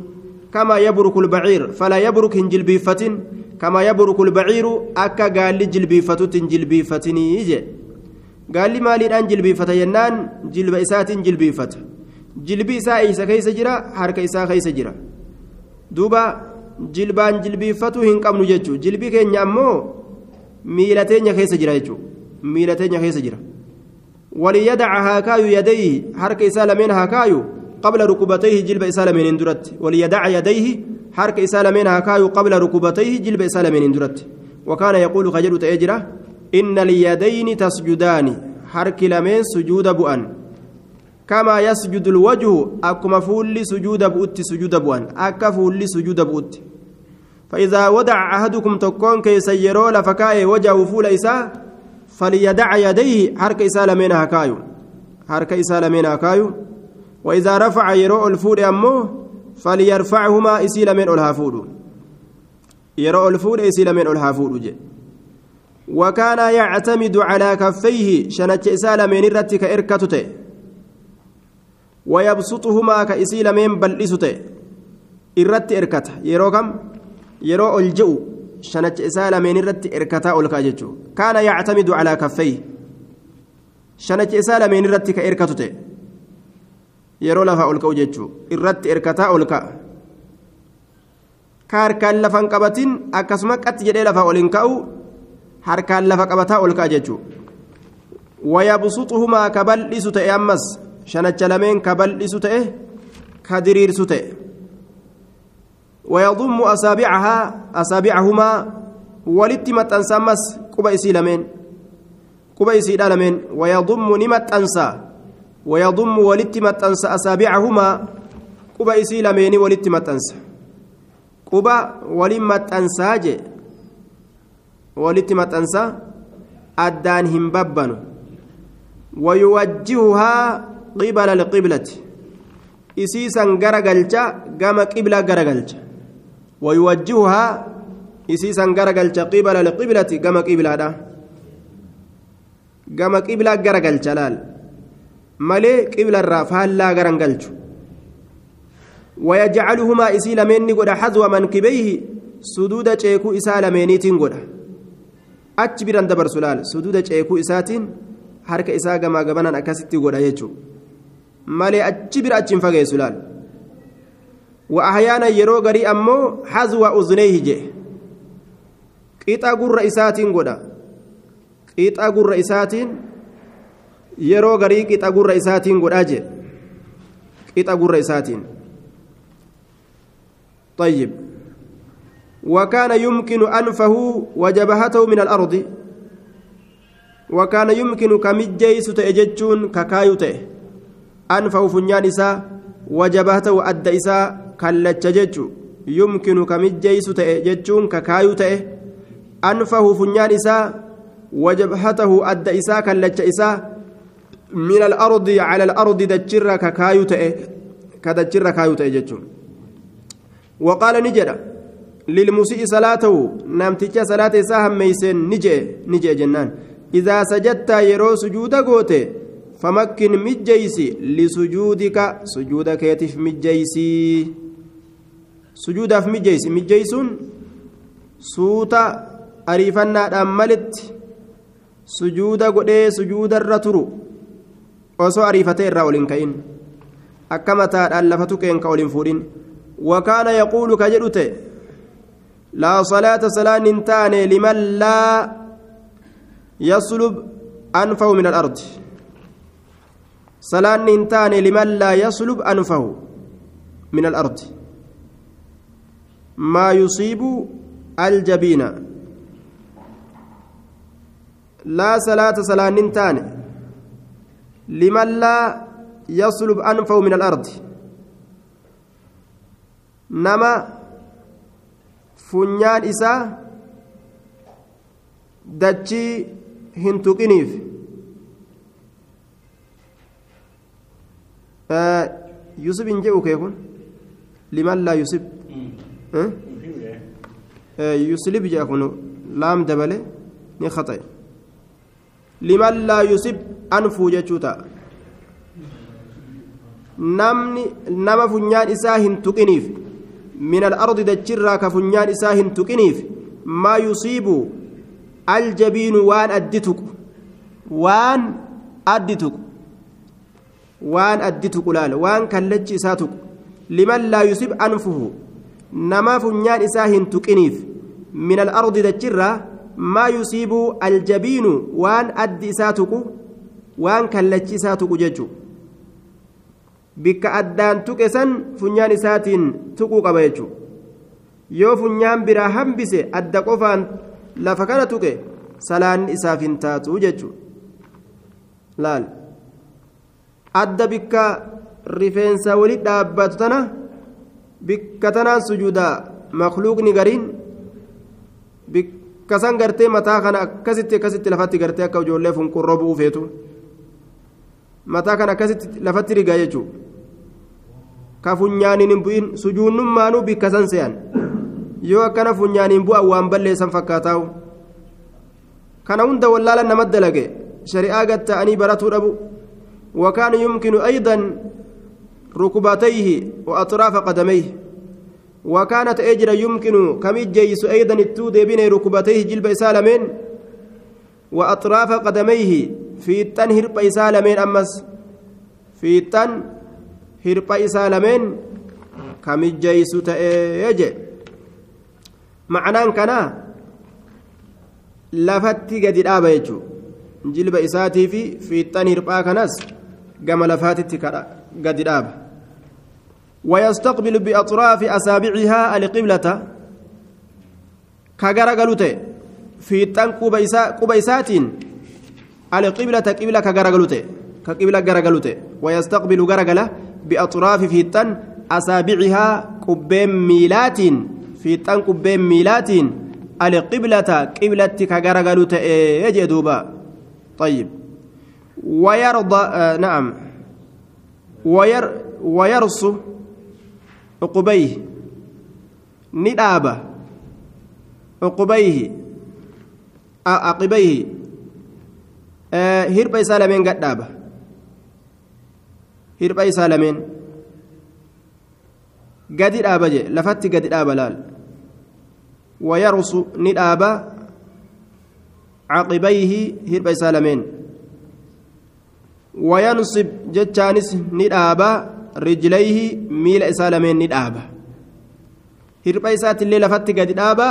kamaa 0.55 0.79
yabruku 0.85 1.21
lbaciir 1.25 1.67
falaa 1.79 1.99
yabruk 2.05 2.33
hin 2.39 2.47
jilbiiffatin 2.53 3.19
kamaa 3.63 3.83
yabruku 3.89 4.25
lbaciiru 4.29 4.71
akka 5.05 5.29
gaalli 5.37 5.67
jilbiiffatutti 5.75 6.39
hin 6.41 6.49
jilbiiffatinii 6.53 7.27
jedhe 7.49 7.59
gaalli 8.55 8.79
maaliidhaan 8.87 9.27
jilbiifata 9.31 9.75
jennaan 9.81 10.15
jilba 10.55 10.79
isaatiin 10.85 11.23
jilbiifata 11.27 11.77
jilbi 12.47 12.75
isaa 12.81 13.01
eeysa 13.05 13.25
keeysa 13.29 13.51
jira 13.57 13.73
harka 13.99 14.21
isaa 14.21 14.47
keeysa 14.47 14.71
jira 14.77 14.93
duuba 15.95 16.21
jilbaan 16.95 17.41
jilbiiffatuu 17.43 18.01
hin 18.09 18.19
qabnu 18.25 18.45
jechuu 18.51 18.77
jilbi 18.77 19.11
keenya 19.11 19.41
ammoo 19.45 19.75
miila 20.77 21.05
teenya 21.05 21.33
keessa 21.37 21.57
jira 21.61 21.73
jechuu 21.79 21.99
miila 22.43 22.75
teenya 22.75 22.99
keessa 23.05 23.21
jira 23.27 23.39
وليدع 24.31 24.91
هاكايو 25.07 25.45
يديه 25.57 26.01
حركة 26.15 26.47
إسالمين 26.47 26.91
هاكايو 26.91 27.43
قبل 27.81 27.99
ركبتيه 28.09 28.61
جلب 28.61 28.83
إسالمين 28.83 29.25
اندرت 29.25 29.73
وليدع 29.79 30.27
يديه 30.27 30.79
حركة 31.13 31.43
إسالمين 31.43 31.87
هاكايو 31.87 32.27
قبل 32.27 32.53
ركبتيه 32.63 33.19
جلب 33.19 33.41
إسالمين 33.41 33.83
اندرت 33.83 34.25
وكان 34.65 34.95
يقول 34.95 35.33
خجل 35.33 35.59
تأجره 35.59 36.07
إن 36.55 36.79
اليدين 36.79 37.57
تسجدان 37.57 38.27
حرك 38.71 39.03
لمن 39.03 39.43
سجود 39.43 39.87
بؤن. 39.97 40.38
كما 41.29 41.59
يسجد 41.59 42.07
الوجه 42.07 42.67
أكما 42.83 43.19
فول 43.19 43.65
سجود 43.65 44.03
بؤت 44.03 44.41
سجود 44.41 44.75
بؤن 44.75 45.07
أكا 45.17 45.51
فول 45.51 45.89
سجود 45.89 46.21
بؤت 46.21 46.59
فإذا 47.49 47.87
ودع 47.87 48.35
أحدكم 48.37 48.77
تكون 48.77 49.21
كي 49.21 49.39
سيرو 49.39 49.89
لفكاي 49.89 50.45
وجهه 50.45 50.85
فول 50.85 51.05
إساء 51.05 51.51
فليدع 52.07 52.75
يديه 52.75 53.37
حرك 53.37 53.61
إساء 53.61 53.85
لمن 53.85 54.11
هكايو 54.11 54.57
حرك 55.29 55.53
إساء 55.53 55.81
لمن 55.81 56.05
هكايو 56.05 56.51
وإذا 57.23 57.57
رفع 57.57 57.93
يرو 57.93 58.27
الفول 58.27 58.59
أمه 58.59 59.09
فليرفعهما 59.57 60.65
إسي 60.65 60.85
لمن 60.85 61.09
الهافود 61.09 61.67
يرو 62.97 63.27
الفول 63.27 63.59
إسي 63.59 63.83
لمن 63.83 64.07
الهافود 64.07 64.61
جي. 64.61 64.75
وكان 65.93 66.53
يعتمد 66.53 67.17
على 67.17 67.55
كفيه 67.55 68.29
شنت 68.29 68.67
إسال 68.67 69.09
من 69.09 69.25
الرت 69.25 69.55
كإركتته 69.55 70.25
ويبسطهما 72.13 72.97
كإسيل 73.03 73.47
من 73.59 73.79
بلسته 73.81 74.33
الرت 75.37 75.69
إركته 75.79 76.13
يرو 76.23 76.51
كم 76.51 76.67
يرو 77.41 77.79
الجو 77.79 78.11
kaffayhi 82.19 82.57
shanacha 84.07 84.37
isaa 84.41 84.59
lameen 84.59 84.85
irratti 84.87 85.13
ka 85.13 85.21
erkatu 85.29 85.55
ta'e 85.59 85.71
yeroo 87.27 87.45
lafaa 87.49 87.67
ol 87.71 87.79
ka'u 87.83 87.93
jechuudha 87.99 88.55
irratti 88.55 88.91
erkataa 88.93 89.29
ol 89.35 89.45
ka'a 89.51 89.71
ka 91.71 91.77
harkaan 91.85 92.21
lafan 92.25 92.47
qabatin 92.53 92.91
akkasuma 93.19 93.57
qatti 93.65 93.87
jedhee 93.87 94.05
lafaa 94.09 94.27
ol 94.31 94.39
hin 94.41 94.49
ka'u 94.55 94.75
harkaan 95.69 96.07
lafa 96.11 96.29
qabataa 96.31 96.59
ol 96.65 96.75
ka'a 96.79 96.91
jechuudha 96.95 97.23
wayabsuxuhumaa 98.53 99.47
ka 99.55 99.67
bal'isu 99.71 100.15
ta'e 100.19 100.31
ammas 100.39 100.63
shanacha 101.11 101.47
lameen 101.51 101.81
ka 101.85 101.91
bal'isu 101.99 102.39
ta'e. 102.45 102.61
Ka 103.47 103.61
diriirsu 103.65 104.05
ta'e. 104.11 104.39
ويضم 106.09 106.57
أصابعها 106.61 107.37
أصابعهما 107.75 108.49
ولت 109.27 109.69
متنسى 109.69 110.17
مس 110.19 110.41
قبا 110.77 110.93
إسي 110.93 111.11
لمن 111.11 111.43
قبا 112.57 112.77
إسي 112.77 112.97
لمن 112.97 113.33
ويضم 113.53 114.15
نمت 114.21 114.45
أنسى 114.53 114.87
ويضم 115.65 116.17
ولت 116.19 116.57
متنسى 116.57 117.07
أصابعهما 117.07 117.87
قبا 118.79 119.01
إسي 119.01 119.21
لمن 119.21 119.57
ولت 119.57 119.85
متنسى 119.89 120.35
قبا 121.51 121.77
ولمت 122.09 122.73
أنسى 122.73 123.17
جي 123.23 123.37
ولت 124.95 125.29
متنسى 125.33 125.83
أدان 126.79 127.25
هم 127.33 127.45
ببن 127.53 127.91
ويوجهها 129.17 130.65
القبلة 130.97 131.87
إسيسا 133.03 133.43
غرقلجا 133.63 134.23
قام 134.61 134.79
قبلة 134.79 135.19
غرقلجا 135.29 135.77
ويوجهها 136.61 137.43
إسيسا 138.33 138.65
غرقلت 138.77 139.19
قبل 139.19 139.55
القبلة 139.63 140.11
كما 140.23 140.41
قبلة 140.41 140.75
كما 142.97 143.19
قبلة 143.19 143.53
غرقلت 143.65 144.07
لال. 144.17 144.35
مالي 145.39 145.73
قبلة 145.95 146.19
الرافال 146.19 146.69
لا 146.77 146.87
غرقلت 146.97 147.43
ويجعلهما 149.27 150.15
إسيل 150.15 150.39
مني 150.49 150.73
قد 150.73 150.89
حذو 150.89 151.23
منكبيه 151.33 151.87
سدود 152.41 152.87
شيكو 153.01 153.29
إسال 153.37 153.63
منيتين 153.73 154.15
قد 154.21 154.33
أجبرا 155.59 156.01
دبر 156.01 156.27
سلال 156.27 156.57
سدود 156.71 156.97
شيكو 157.07 157.37
إساتين 157.37 157.83
harka 158.49 158.73
isaa 158.73 158.97
gamaa 158.97 159.23
gabanaan 159.23 159.55
akkasitti 159.55 159.97
godha 160.03 160.21
jechuudha 160.21 160.55
malee 161.49 161.83
achi 161.89 162.21
bira 162.21 162.37
achi 162.43 162.55
hin 162.55 162.61
fageessu 162.61 162.97
laal. 162.97 163.29
وأحيانا 164.69 165.27
يرو 165.27 165.57
غري 165.65 165.87
أمو 165.87 166.45
حذو 166.45 166.85
أذنيه 166.85 167.41
جي 167.41 167.57
قيطا 169.27 169.51
قر 169.53 169.87
إساتين 169.87 170.33
قدا 170.33 170.55
قيطا 171.77 172.09
قر 172.09 172.39
إساتين 172.39 172.87
يرو 174.17 174.55
غري 174.55 174.83
قيطا 174.83 175.09
قر 175.09 175.37
إساتين 175.37 175.81
قدا 175.81 176.01
جي 176.01 176.19
قيطا 177.55 177.73
قر 177.73 177.99
إساتين 177.99 178.43
طيب 180.77 181.11
وكان 182.43 183.01
يمكن 183.01 183.41
أنفه 183.53 183.93
وجبهته 184.35 185.05
من 185.05 185.19
الأرض 185.19 185.53
وكان 187.29 187.69
يمكن 187.69 188.17
كمجيس 188.17 188.85
تأججون 188.85 189.71
ككايوته 191.31 191.37
أنفه 191.37 191.67
فنيان 191.67 192.05
إسا 192.05 192.43
وجبهته 192.87 193.69
أدى 193.69 193.97
إسا 193.97 194.49
kallacha 194.59 195.11
jechuun 195.11 195.51
yumkinu 195.97 196.45
kamijjeessu 196.45 197.13
ta'e 197.19 197.41
jechuun 197.47 197.87
kakaayuu 197.93 198.35
ta'e 198.41 198.55
anfahu 199.41 199.95
funyaan 199.99 200.31
isaa 200.31 200.73
wajabhatahu 201.45 202.23
adda 202.31 202.51
isaa 202.61 202.81
kallacha 202.87 203.23
isaa 203.31 203.55
min 204.69 204.81
al-ardi 204.89 205.37
cala 205.37 205.63
al-ardi 205.69 206.07
dachirra 206.13 206.57
kakaayuu 206.63 207.05
ta'e 207.11 207.29
ka 208.01 208.13
dachirra 208.19 208.51
kaayuu 208.57 208.75
ta'e 208.81 208.91
jechuun 208.97 209.23
waqaala 210.67 211.01
ni 211.01 211.11
jedha 211.11 211.35
namticha 213.61 214.05
salaata 214.11 214.37
isaa 214.37 214.61
hammeeyseen 214.65 215.27
ni 215.29 215.37
je'e 215.45 215.59
ni 215.87 215.99
je'e 216.03 216.15
jennaan 216.21 216.51
idaa 216.99 217.23
sajattaa 217.31 217.81
yeroo 217.89 218.15
sujuuda 218.23 218.63
goote 218.63 218.99
suuta 228.19 228.81
ariifannaadhaan 229.51 230.31
malitti 230.39 230.93
sujuuda 231.97 232.51
godhee 232.51 232.91
sujuudarra 232.97 233.59
turu 233.65 233.83
osoo 235.07 235.23
ariifatee 235.29 235.67
irraa 235.71 235.85
ol 235.89 235.97
hin 235.99 236.07
ka'in 236.11 236.33
akka 237.35 237.55
mataadhaan 237.61 238.09
lafa 238.11 238.27
tuqeen 238.31 238.59
ka 238.63 238.69
ol 238.73 238.81
hin 238.83 238.91
fuudhin 238.95 239.21
wakaana 239.91 240.35
yaquulu 240.39 240.77
ka 240.81 240.89
jedhu 240.93 241.09
ta'e 241.17 241.29
laa 242.63 242.83
salaata 242.91 243.31
salaan 243.37 243.65
hin 243.71 243.79
taane 243.89 244.19
liman 244.33 244.59
laa 244.83 245.15
yaslub 246.71 247.15
anfahu 247.83 248.19
min 248.19 248.27
alardi 248.31 248.67
liman 251.41 251.77
laa 251.77 251.93
yaslub 251.93 252.41
anfahu 252.45 252.95
min 253.91 254.05
alardi 254.05 254.45
maa 256.37 256.71
yusiibu 256.73 257.49
aljabiina 257.97 258.67
laa 261.65 261.99
salaata 261.99 262.43
salaanni 262.43 262.81
hin 262.81 262.91
taane 262.91 263.21
liman 264.69 265.09
laa 265.19 265.67
yaslub 266.21 266.59
anfahu 266.71 267.01
min 267.01 267.13
alardi 267.13 267.53
nama 270.09 270.51
funyaan 272.29 272.83
isaa 272.83 273.19
dachii 275.63 276.11
hin 276.83 277.01
tuqiniif 277.01 277.68
jedha 288.53 288.65
kun 288.65 288.83
laam 289.41 289.65
dabale 289.65 289.97
ni 290.59 290.69
khaxa'e 290.75 291.01
liman 292.41 292.75
laa 292.89 293.03
yusib 293.11 293.35
anfuu 293.77 294.09
jechuu 294.15 294.39
ta'a 294.45 294.63
namni 297.19 297.63
nama 298.07 298.27
funyaan 298.33 298.71
isaa 298.75 298.97
hin 299.05 299.21
tuqiniif 299.27 299.65
min 300.53 300.63
al-ardi 300.69 301.03
dachirraa 301.11 301.57
ka 301.57 301.69
funyaan 301.75 302.09
isaa 302.15 302.33
hin 302.39 302.49
tuqiniif 302.59 303.03
maa 303.65 303.77
yusiibu 303.87 304.35
aljabiinu 305.37 306.01
waan 306.09 306.31
addi 306.39 306.61
tuqu 306.67 306.89
waan 307.85 308.25
addi 308.95 309.15
tuqu 309.23 309.48
waan 310.81 311.21
addi 311.21 311.49
tuqu 311.55 311.73
laala 311.73 311.97
waan 311.97 312.27
kallachi 312.33 312.75
isaa 312.79 312.95
tuqu 312.95 313.15
liman 313.69 314.09
laa 314.13 314.23
yusib 314.31 314.51
anfuhu 314.67 315.11
nama 315.71 316.19
funyaan 316.19 316.61
isaa 316.67 316.87
hin 316.93 317.05
tuqiniif 317.15 317.55
min 318.29 318.39
al-ardi 318.45 318.81
dachirraa 318.87 319.33
maa 319.95 320.09
yusiibu 320.17 320.59
aljabiinu 320.87 321.51
waan 321.83 322.13
addi 322.25 322.49
isaa 322.53 322.73
tuqu 322.79 322.99
waan 323.85 324.09
kallachi 324.15 324.55
isaa 324.59 324.75
tuqu 324.83 324.97
jechuudha 325.03 325.35
bikka 327.03 327.33
addaan 327.39 327.83
tuqe 327.87 328.09
san 328.15 328.31
funyaan 328.59 328.91
isaatiin 328.97 329.43
tuquu 329.77 330.01
qaba 330.05 330.23
jechuudha 330.25 330.55
yoo 331.61 331.75
funyaan 331.81 332.25
biraa 332.25 332.49
hambise 332.57 332.99
adda 333.19 333.41
qofaan 333.47 333.85
lafa 334.47 334.65
kana 334.71 334.85
tuqe 334.93 335.11
salaanni 335.69 336.13
isaaf 336.17 336.41
hin 336.41 336.57
taatu 336.65 336.99
laal 338.83 339.03
adda 340.53 340.87
bikka 340.87 341.23
rifeensa 341.85 342.57
wali 342.57 342.77
dhaabbatu 342.77 343.37
tana 343.37 343.59
bikka 344.61 345.11
tanaan 345.11 345.41
sujuuda 345.47 345.85
makluuqni 346.31 346.93
gariin 346.93 347.23
bikka 348.67 349.39
san 349.39 349.57
gartee 349.57 349.87
mataa 349.87 350.21
kana 350.21 350.39
akkasitti 350.45 350.95
akkasitti 350.95 351.29
lafatti 351.29 351.57
gartee 351.57 351.85
akka 351.85 352.01
ijoollee 352.01 352.33
funqurroo 352.33 352.77
bu'uu 352.77 352.95
feetu. 352.95 353.21
Mataa 354.85 355.17
kana 355.17 355.31
akkasitti 355.31 355.79
lafatti 355.85 356.13
rigaa 356.13 356.37
jechuudha. 356.37 356.71
ka 358.21 358.35
funyaaniin 358.35 358.89
hin 358.91 359.03
bu'in 359.03 359.25
sujuunnummaanuu 359.41 360.21
bikka 360.27 360.49
san 360.51 360.67
se'an. 360.67 360.93
Yoo 361.81 362.01
akkana 362.03 362.33
funyaaniin 362.33 362.83
bu'an 362.85 363.05
waan 363.07 363.29
balleessan 363.29 363.71
fakkaataa'u. 363.71 364.23
Kana 365.87 366.03
hunda 366.03 366.27
wallaalan 366.29 366.67
nama 366.67 366.85
dalage. 366.85 367.23
Shari'aa 367.71 368.05
gatta'anii 368.05 368.57
baratuu 368.57 368.89
dhabu 368.91 369.09
وكان 369.95 370.33
يمكن 370.33 370.75
أيضا 370.81 371.15
ركبتيه 372.37 373.07
وأطراف 373.45 373.95
قدميه. 373.95 374.43
وكانت 375.45 375.99
أجرا 375.99 376.31
يمكن 376.31 376.99
كم 376.99 377.17
جيس 377.17 377.65
أيضا 377.65 377.93
التود 377.93 378.37
بين 378.37 378.71
ركبتيه 378.73 379.21
جلب 379.23 379.45
إسالمين 379.45 380.01
وأطراف 381.31 381.91
قدميه 381.91 382.51
في 382.99 383.21
التن 383.21 383.51
هرب 383.51 383.79
إسالمين. 383.79 384.37
أمس 384.39 384.83
في 385.81 385.97
التن 385.97 386.43
هرب 387.25 387.51
إسالمين 387.51 388.37
كم 389.25 389.41
جيس 389.45 389.91
تأجي 390.05 390.93
معنى 392.49 392.91
كان 392.91 393.31
lafatti 395.11 395.79
gadi 395.81 396.03
dhaaba 396.03 396.29
jechuudha 396.29 397.33
jilba 397.33 397.59
isaatii 397.67 398.07
fi 398.07 398.21
fiixan 398.47 398.87
hirphaa 398.87 399.23
kanas 399.23 399.53
gama 400.21 400.47
lafaatitti 400.47 400.97
gadi 401.61 401.83
dhaaba. 401.83 402.29
ويستقبل 403.45 404.19
بأطراف 404.19 404.83
أصابعها 404.83 405.77
القبلة 405.77 406.25
كغرغلوت 408.19 408.83
في 409.59 409.85
تن 409.95 410.11
قبيسات 410.81 411.29
القبلة 412.53 412.99
قبلة 413.19 413.39
كغرغلوت 413.39 413.93
كقبلة 414.45 414.79
غرغلوت 414.79 415.27
ويستقبل 415.61 416.19
غرغلة 416.21 416.69
بأطراف 417.09 417.63
في 417.63 417.83
تن 417.83 418.07
أصابعها 418.51 419.27
قبين 419.67 420.11
ميلات 420.27 420.79
في 421.43 421.51
تن 421.57 421.79
قبين 421.87 422.19
ميلات 422.19 422.69
القبلة 423.41 424.11
قبلة 424.41 424.77
كغرغلو 424.91 425.43
تأي 425.43 426.25
دوبا 426.25 426.57
طيب 427.37 427.67
ويرضى 428.63 429.35
آه 429.35 429.77
نعم. 429.77 430.13
وير 431.45 432.01
ويرص 432.23 432.85
عقبيه 434.23 434.77
ندابة 436.13 436.83
عقبيه 438.23 438.91
عقبيه 440.27 441.05
آه 442.53 442.87
هرب 442.87 443.23
سالمين 443.23 443.67
قد 443.67 443.79
دابة. 443.79 444.07
هرب 446.21 446.49
سالمين 446.49 446.95
قد 449.29 449.51
دابة 449.51 449.87
لفت 449.87 450.43
قد 450.55 450.65
دابة 450.69 450.93
لال. 450.93 451.23
ويرس 452.61 453.15
ندابا 453.37 454.13
عقبيه 455.69 456.53
هرب 456.67 456.93
سالمين 456.93 457.43
وينصب 459.41 460.07
جتانس 460.31 460.97
ندابا 461.11 461.71
رجليه 462.17 462.97
ميل 463.09 463.55
سالمين 463.55 463.99
ندابا 463.99 464.41
هرب 465.87 466.05
إسات 466.05 466.41
الليل 466.41 466.69
فتق 466.69 466.97
ندابا 467.11 467.49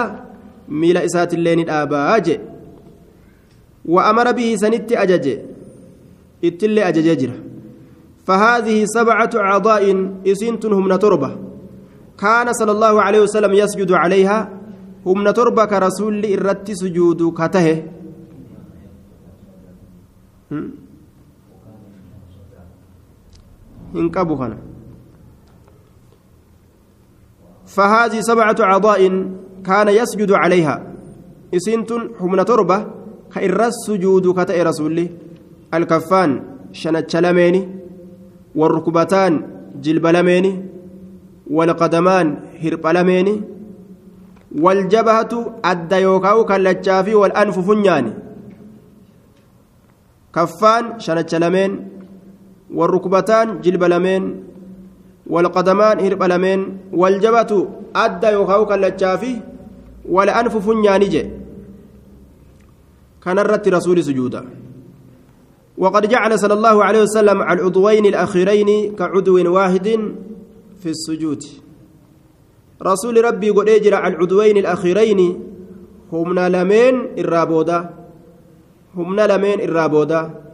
ميل 0.69 0.97
إسات 0.97 1.35
الليل 1.35 1.59
ندابا 1.59 2.17
أجي. 2.17 2.39
وأمر 3.85 4.33
به 4.33 4.57
سنت 4.57 4.93
أجج 4.93 5.27
اتلي 6.45 6.89
أجججر 6.89 7.31
فهذه 8.27 8.85
سبعة 8.85 9.31
أعضاء 9.37 9.85
إسنتهم 10.27 10.93
نتربة. 10.93 11.31
كان 12.19 12.53
صلى 12.53 12.73
الله 12.73 13.03
عليه 13.03 13.21
وسلم 13.21 13.53
يسجد 13.53 13.93
عليها. 13.93 14.59
humna 15.05 15.33
torba 15.33 15.67
ka 15.67 15.81
rasuulli 15.81 16.33
irratti 16.37 16.77
sujuudu 16.77 17.33
qabu 24.11 24.37
kana 24.39 24.57
فهذه 27.69 28.21
سبعة 28.21 28.57
أعضاء 28.61 29.01
كان 29.61 29.89
يسجد 29.89 30.33
عليها. 30.33 30.77
إسنتن 31.55 32.17
حمنا 32.17 32.43
تربة 32.43 32.87
خير 33.29 33.61
السجود 33.65 34.25
كتئ 34.41 34.63
رسولي. 34.63 35.11
الكفان 35.75 36.31
شنت 36.73 37.17
لميني 37.17 37.69
والركبتان 38.55 39.33
جلب 39.85 40.07
والقدمان 41.51 42.27
هرب 42.63 42.87
والجبهة 44.59 45.33
أدى 45.65 45.97
يوكاو 45.97 46.45
والأنف 47.15 47.59
فنياني 47.59 48.13
كفان 50.35 51.01
شنتش 51.01 51.35
لمين 51.35 51.98
والركبتان 52.75 53.61
جلب 53.61 53.85
لمين 53.85 54.45
والقدمان 55.27 56.01
هرب 56.01 56.23
لمين 56.23 56.61
والجبهة 56.93 57.53
أدى 57.97 58.27
يوكاو 58.27 58.67
كاللتشافي 58.67 59.35
والأنف 60.09 60.57
فنياني 60.57 61.09
جي. 61.09 61.31
كان 63.25 63.39
الرت 63.39 63.69
رسول 63.69 64.05
سجودا. 64.05 64.45
وقد 65.79 66.09
جعل 66.09 66.39
صلى 66.39 66.55
الله 66.55 66.85
عليه 66.85 67.03
وسلم 67.03 67.43
العضوين 67.43 68.07
الأخيرين 68.07 68.95
كعضو 68.97 69.37
واحد 69.55 69.89
في 70.81 70.89
السجود. 70.89 71.43
رسول 72.83 73.25
ربي 73.25 73.51
قد 73.51 73.69
اجرى 73.69 73.99
العدوين 73.99 74.57
الأخيرين 74.57 75.21
همنا 76.13 76.49
لمن 76.49 77.19
الرابودا 77.19 77.91
همنا 78.97 79.27
لمن 79.27 79.61
الرابودا 79.61 80.48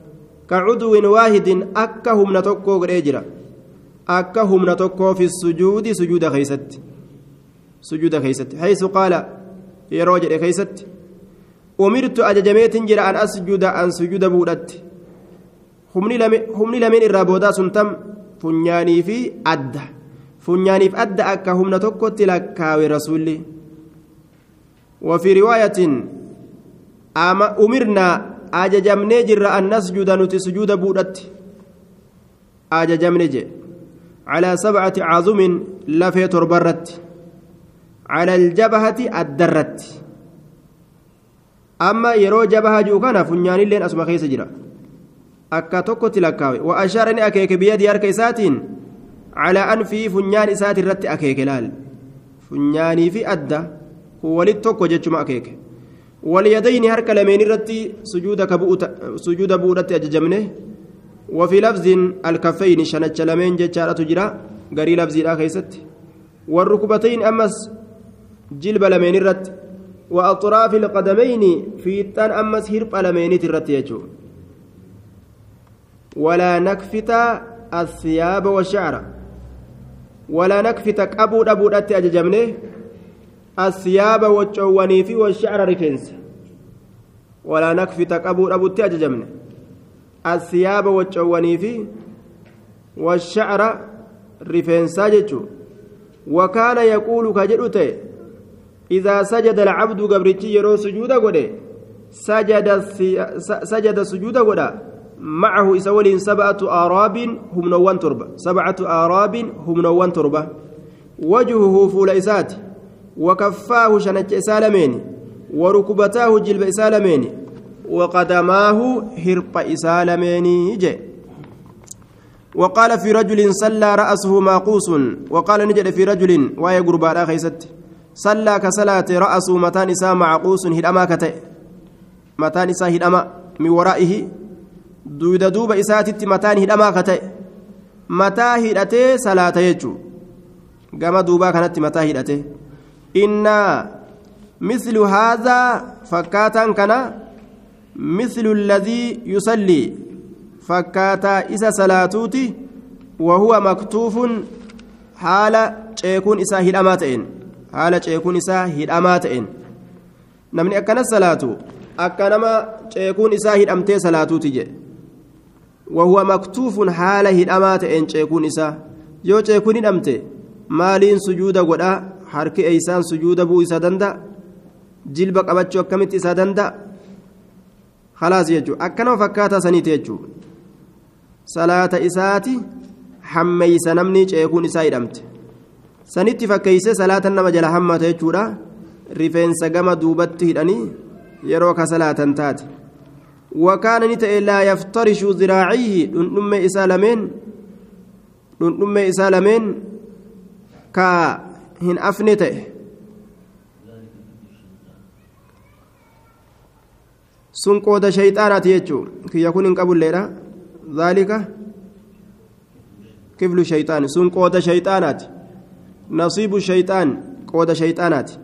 كعدو 0.50 1.12
واحد 1.12 1.48
أكا 1.76 2.12
همنا 2.12 2.40
توكو 2.40 2.84
اجرى 2.84 3.22
أكا 4.08 4.42
همنا 4.42 4.74
توكو 4.74 5.14
في 5.14 5.24
السجود 5.24 5.92
سجود 5.92 6.28
خيست. 6.28 6.80
سجود 7.80 8.14
خيست. 8.22 8.56
حيث 8.56 8.84
قال 8.84 9.12
يا 9.92 10.04
رجل 10.04 10.40
خيست 10.40 10.86
أمرت 11.80 12.20
أججميت 12.20 12.76
جرى 12.76 13.00
أن 13.00 13.16
أسجد 13.16 13.64
أن 13.64 13.90
سجود 13.90 14.24
بودت. 14.24 14.70
humni 15.94 16.80
lameen 16.80 17.02
irraa 17.06 17.24
boodaa 17.24 17.52
sun 17.52 17.70
tam 17.70 17.88
funyaanii 18.42 19.02
fi 19.08 19.18
adda 19.52 19.82
funyaaniif 20.46 20.94
adda 21.04 21.26
akka 21.34 21.54
humna 21.58 21.78
tokkotti 21.78 22.26
lakkaawe 22.26 22.88
وفي 25.04 25.32
رواية 25.40 25.78
أما 28.54 28.64
أمرنا 28.64 28.76
أججمني 28.76 29.22
جر 29.22 29.58
أن 29.58 29.74
نسجد 29.74 30.10
نتي 30.10 30.38
سجود 30.38 30.72
بودت 30.72 31.16
أججمني 32.72 33.26
جي 33.26 33.46
على 34.26 34.56
سبعة 34.56 34.92
عظم 34.98 35.64
لفي 35.88 36.28
تربرت 36.28 37.00
على 38.08 38.34
الجبهة 38.34 39.20
الدرت 39.20 39.80
أما 41.82 42.14
يرو 42.14 42.44
جبهة 42.44 42.80
جوكنا 42.80 43.22
فنيان 43.22 43.60
لين 43.60 43.82
أسمى 43.82 44.04
خيس 44.04 44.24
جرا 44.24 44.46
أكا 45.52 45.80
توكو 45.80 46.08
تلكاوي 46.08 46.60
وأشارني 46.60 47.26
أكيك 47.26 47.52
بيدي 47.52 47.90
أركي 47.90 48.12
ساتين 48.12 48.54
على 49.36 49.58
أنفي 49.58 50.08
فنيان 50.08 50.48
إسات 50.48 50.78
الرت 50.78 51.04
أكيك 51.04 51.40
لال 51.40 51.72
فنياني 52.50 53.10
في 53.10 53.32
أدى 53.32 53.60
هو 54.24 54.38
ولتوكو 54.38 54.86
جتشما 54.86 55.20
أكيك 55.20 55.63
واليدين 56.24 56.84
هرك 56.84 57.10
لمين 57.10 57.40
الرتي 57.40 57.92
سجود 58.02 58.42
كبؤت 58.42 58.82
سجود 59.16 59.52
بورت 59.52 59.92
أججمنه. 59.92 60.50
وفي 61.28 61.60
لفظ 61.60 61.86
الكفين 62.26 62.84
شنت 62.84 63.20
لمين 63.20 63.56
جتشارة 63.56 64.02
جرا 64.02 64.40
غري 64.78 64.96
لفظ 64.96 65.16
الآخيست 65.16 65.70
والركبتين 66.48 67.22
أمس 67.22 67.70
جلب 68.52 68.84
لمين 68.84 69.14
الرت 69.14 69.52
وأطراف 70.10 70.74
القدمين 70.74 71.42
في 71.82 72.00
التان 72.00 72.30
أمس 72.30 72.70
هرب 72.70 72.96
لمين 72.96 73.32
الرت 73.32 73.68
يجو. 73.68 74.00
ولا 76.16 76.58
نكفت 76.58 77.10
الثياب 77.74 78.46
والشعر. 78.46 79.04
ولا 80.28 80.62
نكفت 80.62 81.00
أبو 81.00 81.42
أبو 81.42 81.68
أتي 81.68 81.98
الثياب 83.58 84.22
والشواني 84.22 85.04
في 85.04 85.14
والشعر 85.14 85.68
رفنس 85.68 86.14
ولا 87.44 87.72
نكفت 87.72 88.12
أبو 88.12 88.48
أبو 88.48 88.66
أتي 88.66 88.84
أججمنه 88.84 89.26
الثياب 90.26 90.86
والشواني 90.86 91.58
في 91.58 91.84
والشعر 92.96 93.80
جتشو 94.42 95.40
وكان 96.30 96.78
يقول 96.78 97.32
كجدوته 97.32 97.94
إذا 98.90 99.22
سجد 99.22 99.58
العبد 99.58 100.00
قبرتي 100.12 100.54
يرو 100.54 100.76
سجود 100.76 101.12
قده. 101.12 101.50
سجد 102.10 102.68
سجد 103.62 104.02
سجود 104.02 104.38
قده. 104.38 104.74
معه 105.18 105.76
إسولين 105.76 106.18
سبعة 106.18 106.56
آراب 106.62 107.16
هم 107.52 107.68
نوان 107.68 107.98
تربة. 107.98 108.26
سبعة 108.36 108.76
آراب 108.80 109.36
هم 109.66 109.80
نوان 109.80 110.12
تربة. 110.12 110.48
وجهه 111.18 111.88
فول 111.88 112.10
إسات 112.10 112.52
وكفاه 113.16 113.98
شنج 113.98 114.34
إسالمين 114.34 115.00
وركبتاه 115.54 116.38
جلب 116.38 116.62
إسالمين 116.62 117.22
وقدماه 117.90 119.02
هرب 119.26 119.56
إسالمين 119.56 120.78
جي 120.78 120.98
وقال 122.54 122.98
في 123.00 123.12
رجل 123.12 123.54
صلى 123.54 123.94
رأسه 123.94 124.40
ماقوس 124.40 124.88
وقال 125.30 125.68
نجد 125.68 125.90
في 125.90 126.04
رجل 126.04 126.54
ويا 126.58 126.80
قربان 126.80 127.26
خيست 127.26 127.68
صلى 128.14 128.58
كصلاة 128.58 129.04
رأسه 129.10 129.56
متان 129.56 129.90
إساء 129.90 130.14
معقوس 130.14 130.66
هدأما 130.66 131.04
كتئ 131.04 131.34
متان 132.38 132.68
إساء 132.70 132.96
هدأما 132.96 133.20
من 133.60 133.70
ورائه 133.70 134.28
دويدا 135.06 135.48
دوبا 135.48 135.80
إساتت 135.80 136.24
متان 136.24 136.58
هدأما 136.58 136.90
كتئ 136.90 137.20
متى 138.08 138.42
هدأتي 138.42 139.18
صلاة 139.18 139.58
يجو. 139.58 139.94
قام 141.02 141.20
دوبا 141.20 141.50
كانت 141.50 141.78
متى 141.78 142.10
هدأتي 142.10 142.44
إن 143.16 143.46
مثل 144.60 144.98
هذا 144.98 145.60
فكاتا 146.10 146.72
كان 146.72 147.12
مثل 147.96 148.46
الذي 148.46 149.20
يصلي 149.26 149.92
فكاتا 150.66 151.54
إسا 151.54 151.70
صلاتوتي 151.70 152.54
وهو 153.20 153.60
مكتوف 153.60 154.14
حال 155.16 155.84
ceekuun 155.94 156.40
isaa 156.44 156.60
hidhamaa 156.66 156.96
ta'een 157.00 157.22
haala 157.72 158.00
ceekuun 158.06 158.36
isaa 158.36 158.62
hidhamaa 158.78 159.18
ta'een 159.24 159.44
namni 160.58 160.76
akkana 160.80 161.04
salaatu 161.10 161.50
akka 162.06 162.30
nama 162.32 162.50
ceekuun 162.94 163.36
isaa 163.36 163.54
hidhamtee 163.60 163.98
salaatuuti 164.04 164.50
jedhe 164.56 164.74
wahuwa 165.98 166.24
maktuufun 166.24 166.90
haala 166.98 167.30
hidhamaa 167.38 167.78
ta'een 167.78 168.06
ceekuun 168.06 168.44
isaa 168.50 168.74
yoo 169.30 169.42
ceekuun 169.48 169.76
hidhamte 169.76 170.14
maaliin 170.68 171.20
sujuuda 171.26 171.64
godhaa 171.70 172.02
harki 172.36 172.62
eeysaan 172.70 173.02
sujuuda 173.10 173.46
bu'uu 173.48 173.62
isa 173.66 173.80
danda'a 173.84 174.18
jilba 175.16 175.46
qabachuu 175.48 175.80
akkamitti 175.84 176.16
isaa 176.20 176.34
danda'a 176.40 176.74
khalaas 178.20 178.48
jechuudha 178.54 178.84
akkanama 178.86 179.18
fakkaataa 179.22 179.64
saniiti 179.66 179.90
jechuudha 179.94 180.28
salaata 181.54 181.98
isaati 182.08 182.54
hammeeysa 183.34 183.94
namni 183.98 184.26
ceekuun 184.30 184.64
isaa 184.70 184.86
hidhamte 184.88 185.20
sanitti 186.14 186.48
fakkeeyse 186.52 186.94
salaata 187.00 187.30
nama 187.30 187.50
jala 187.56 187.70
hammata 187.76 188.10
jechuudha 188.12 188.44
rifeensa 189.20 189.70
gama 189.74 189.96
duubatti 190.02 190.46
hidhanii 190.50 190.84
yeroo 191.52 191.74
ka 191.78 191.86
salaatan 191.92 192.34
taate 192.40 192.64
wakaana 193.66 194.06
ni 194.10 194.16
ta'e 194.16 194.40
laa 194.40 194.62
yaftarishu 194.70 195.32
ziraacihi 195.40 196.06
dhundhummee 196.14 196.62
isaa 196.68 196.86
lameen 196.92 197.20
dhundhummee 198.60 199.08
isaa 199.12 199.30
lameen 199.36 199.74
ka 200.92 201.08
hin 201.86 201.98
afne 202.10 202.36
ta'e 202.42 202.62
sun 207.64 207.80
qooda 207.86 208.12
shayxaanaati 208.18 208.74
jechuu 208.74 209.02
kiyya 209.32 209.52
kun 209.56 209.68
hin 209.68 209.76
qabulleedha 209.80 210.22
dhaalika 211.00 211.40
kiflu 213.38 213.64
shayxaani 213.72 214.12
sun 214.16 214.30
qooda 214.38 214.64
shayxaanaati 214.68 215.30
nasiibu 216.22 216.62
shayxaan 216.70 217.18
qooda 217.52 217.78
shayxaanaati 217.82 218.40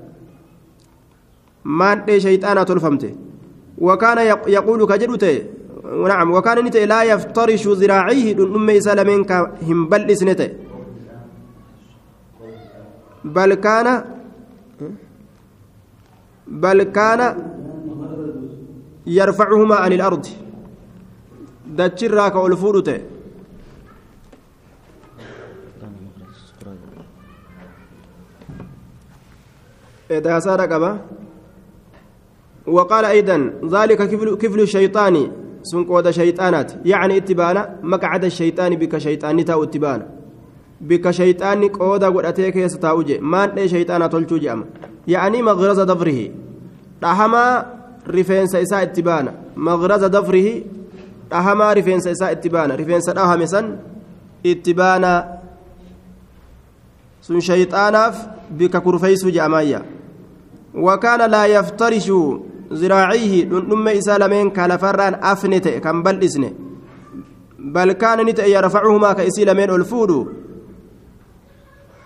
maandhee 1.81 2.21
shayxaanaa 2.27 2.69
tolfamte 2.73 3.15
ka 4.93 5.01
jedhu 5.05 5.19
ta'e 5.25 5.41
نعم 5.91 6.33
وكان 6.33 6.65
نت 6.65 6.77
لا 6.77 7.03
يفترش 7.03 7.69
ذراعيه 7.69 8.33
دون 8.33 8.81
سلمين 8.81 9.25
كهم 9.25 9.89
بل 9.89 10.11
اسنته 10.11 10.51
بل 13.25 13.55
كان 13.55 14.05
بل 16.47 16.83
كان 16.83 17.21
يرفعهما 19.07 19.77
عن 19.77 19.93
الأرض. 19.93 20.27
دتشرا 21.67 22.29
كأولفورته 22.29 23.01
إذا 30.11 30.39
صار 30.39 30.61
قبا 30.61 30.99
وقال 32.67 33.05
أيضا 33.05 33.53
ذلك 33.71 33.99
كفل, 34.11 34.35
كفل 34.37 34.61
الشيطان. 34.61 35.33
سنقود 35.63 36.11
شيطانات. 36.11 36.87
يعني 36.87 37.17
اتبانا 37.17 37.79
مقعد 37.83 38.25
الشيطان 38.25 38.75
بك 38.75 38.99
شيطان. 38.99 39.45
تاو 39.45 39.63
اتبانا. 39.63 40.20
بك 40.81 41.11
شيطان 41.11 41.69
قودا 41.69 42.09
قدتي 42.09 42.51
كيس 42.51 42.79
تاوجي 42.79 43.19
ما 43.19 43.45
انت 43.45 43.67
شيطانا 43.67 44.07
تلچو 44.07 44.37
جام 44.37 44.65
يعني 45.09 45.43
مغرز 45.43 45.81
ظفره 45.81 46.31
رحما 47.03 47.67
رفينس 48.09 48.55
إساء 48.55 48.83
اتبانا 48.83 49.33
مغرز 49.57 50.05
ظفره 50.05 50.63
رحما 51.33 51.73
رفينس 51.73 52.07
إساء 52.07 52.33
اتبانا 52.33 52.75
رفينس 52.75 53.09
رحم 53.09 53.45
سن 53.45 53.77
اتبانا 54.47 55.39
سن 57.23 57.41
شيطاناف 57.41 58.27
بك 58.51 58.77
كرفيس 58.77 59.27
جامايا 59.27 59.83
وكان 60.75 61.31
لا 61.31 61.47
يفترش 61.47 62.13
ذراعيه 62.73 63.45
دندم 63.45 63.89
إسا 63.89 64.19
لمن 64.19 64.51
كالفران 64.51 65.15
أفنت 65.15 65.69
كم 65.69 66.03
بل 66.03 66.25
إسنه 66.25 66.53
بل 67.59 67.93
كان 67.93 68.27
نت 68.27 68.39
يرفعهما 68.39 69.13
كإسي 69.13 69.45
لمن 69.45 69.71
الفود 69.71 70.11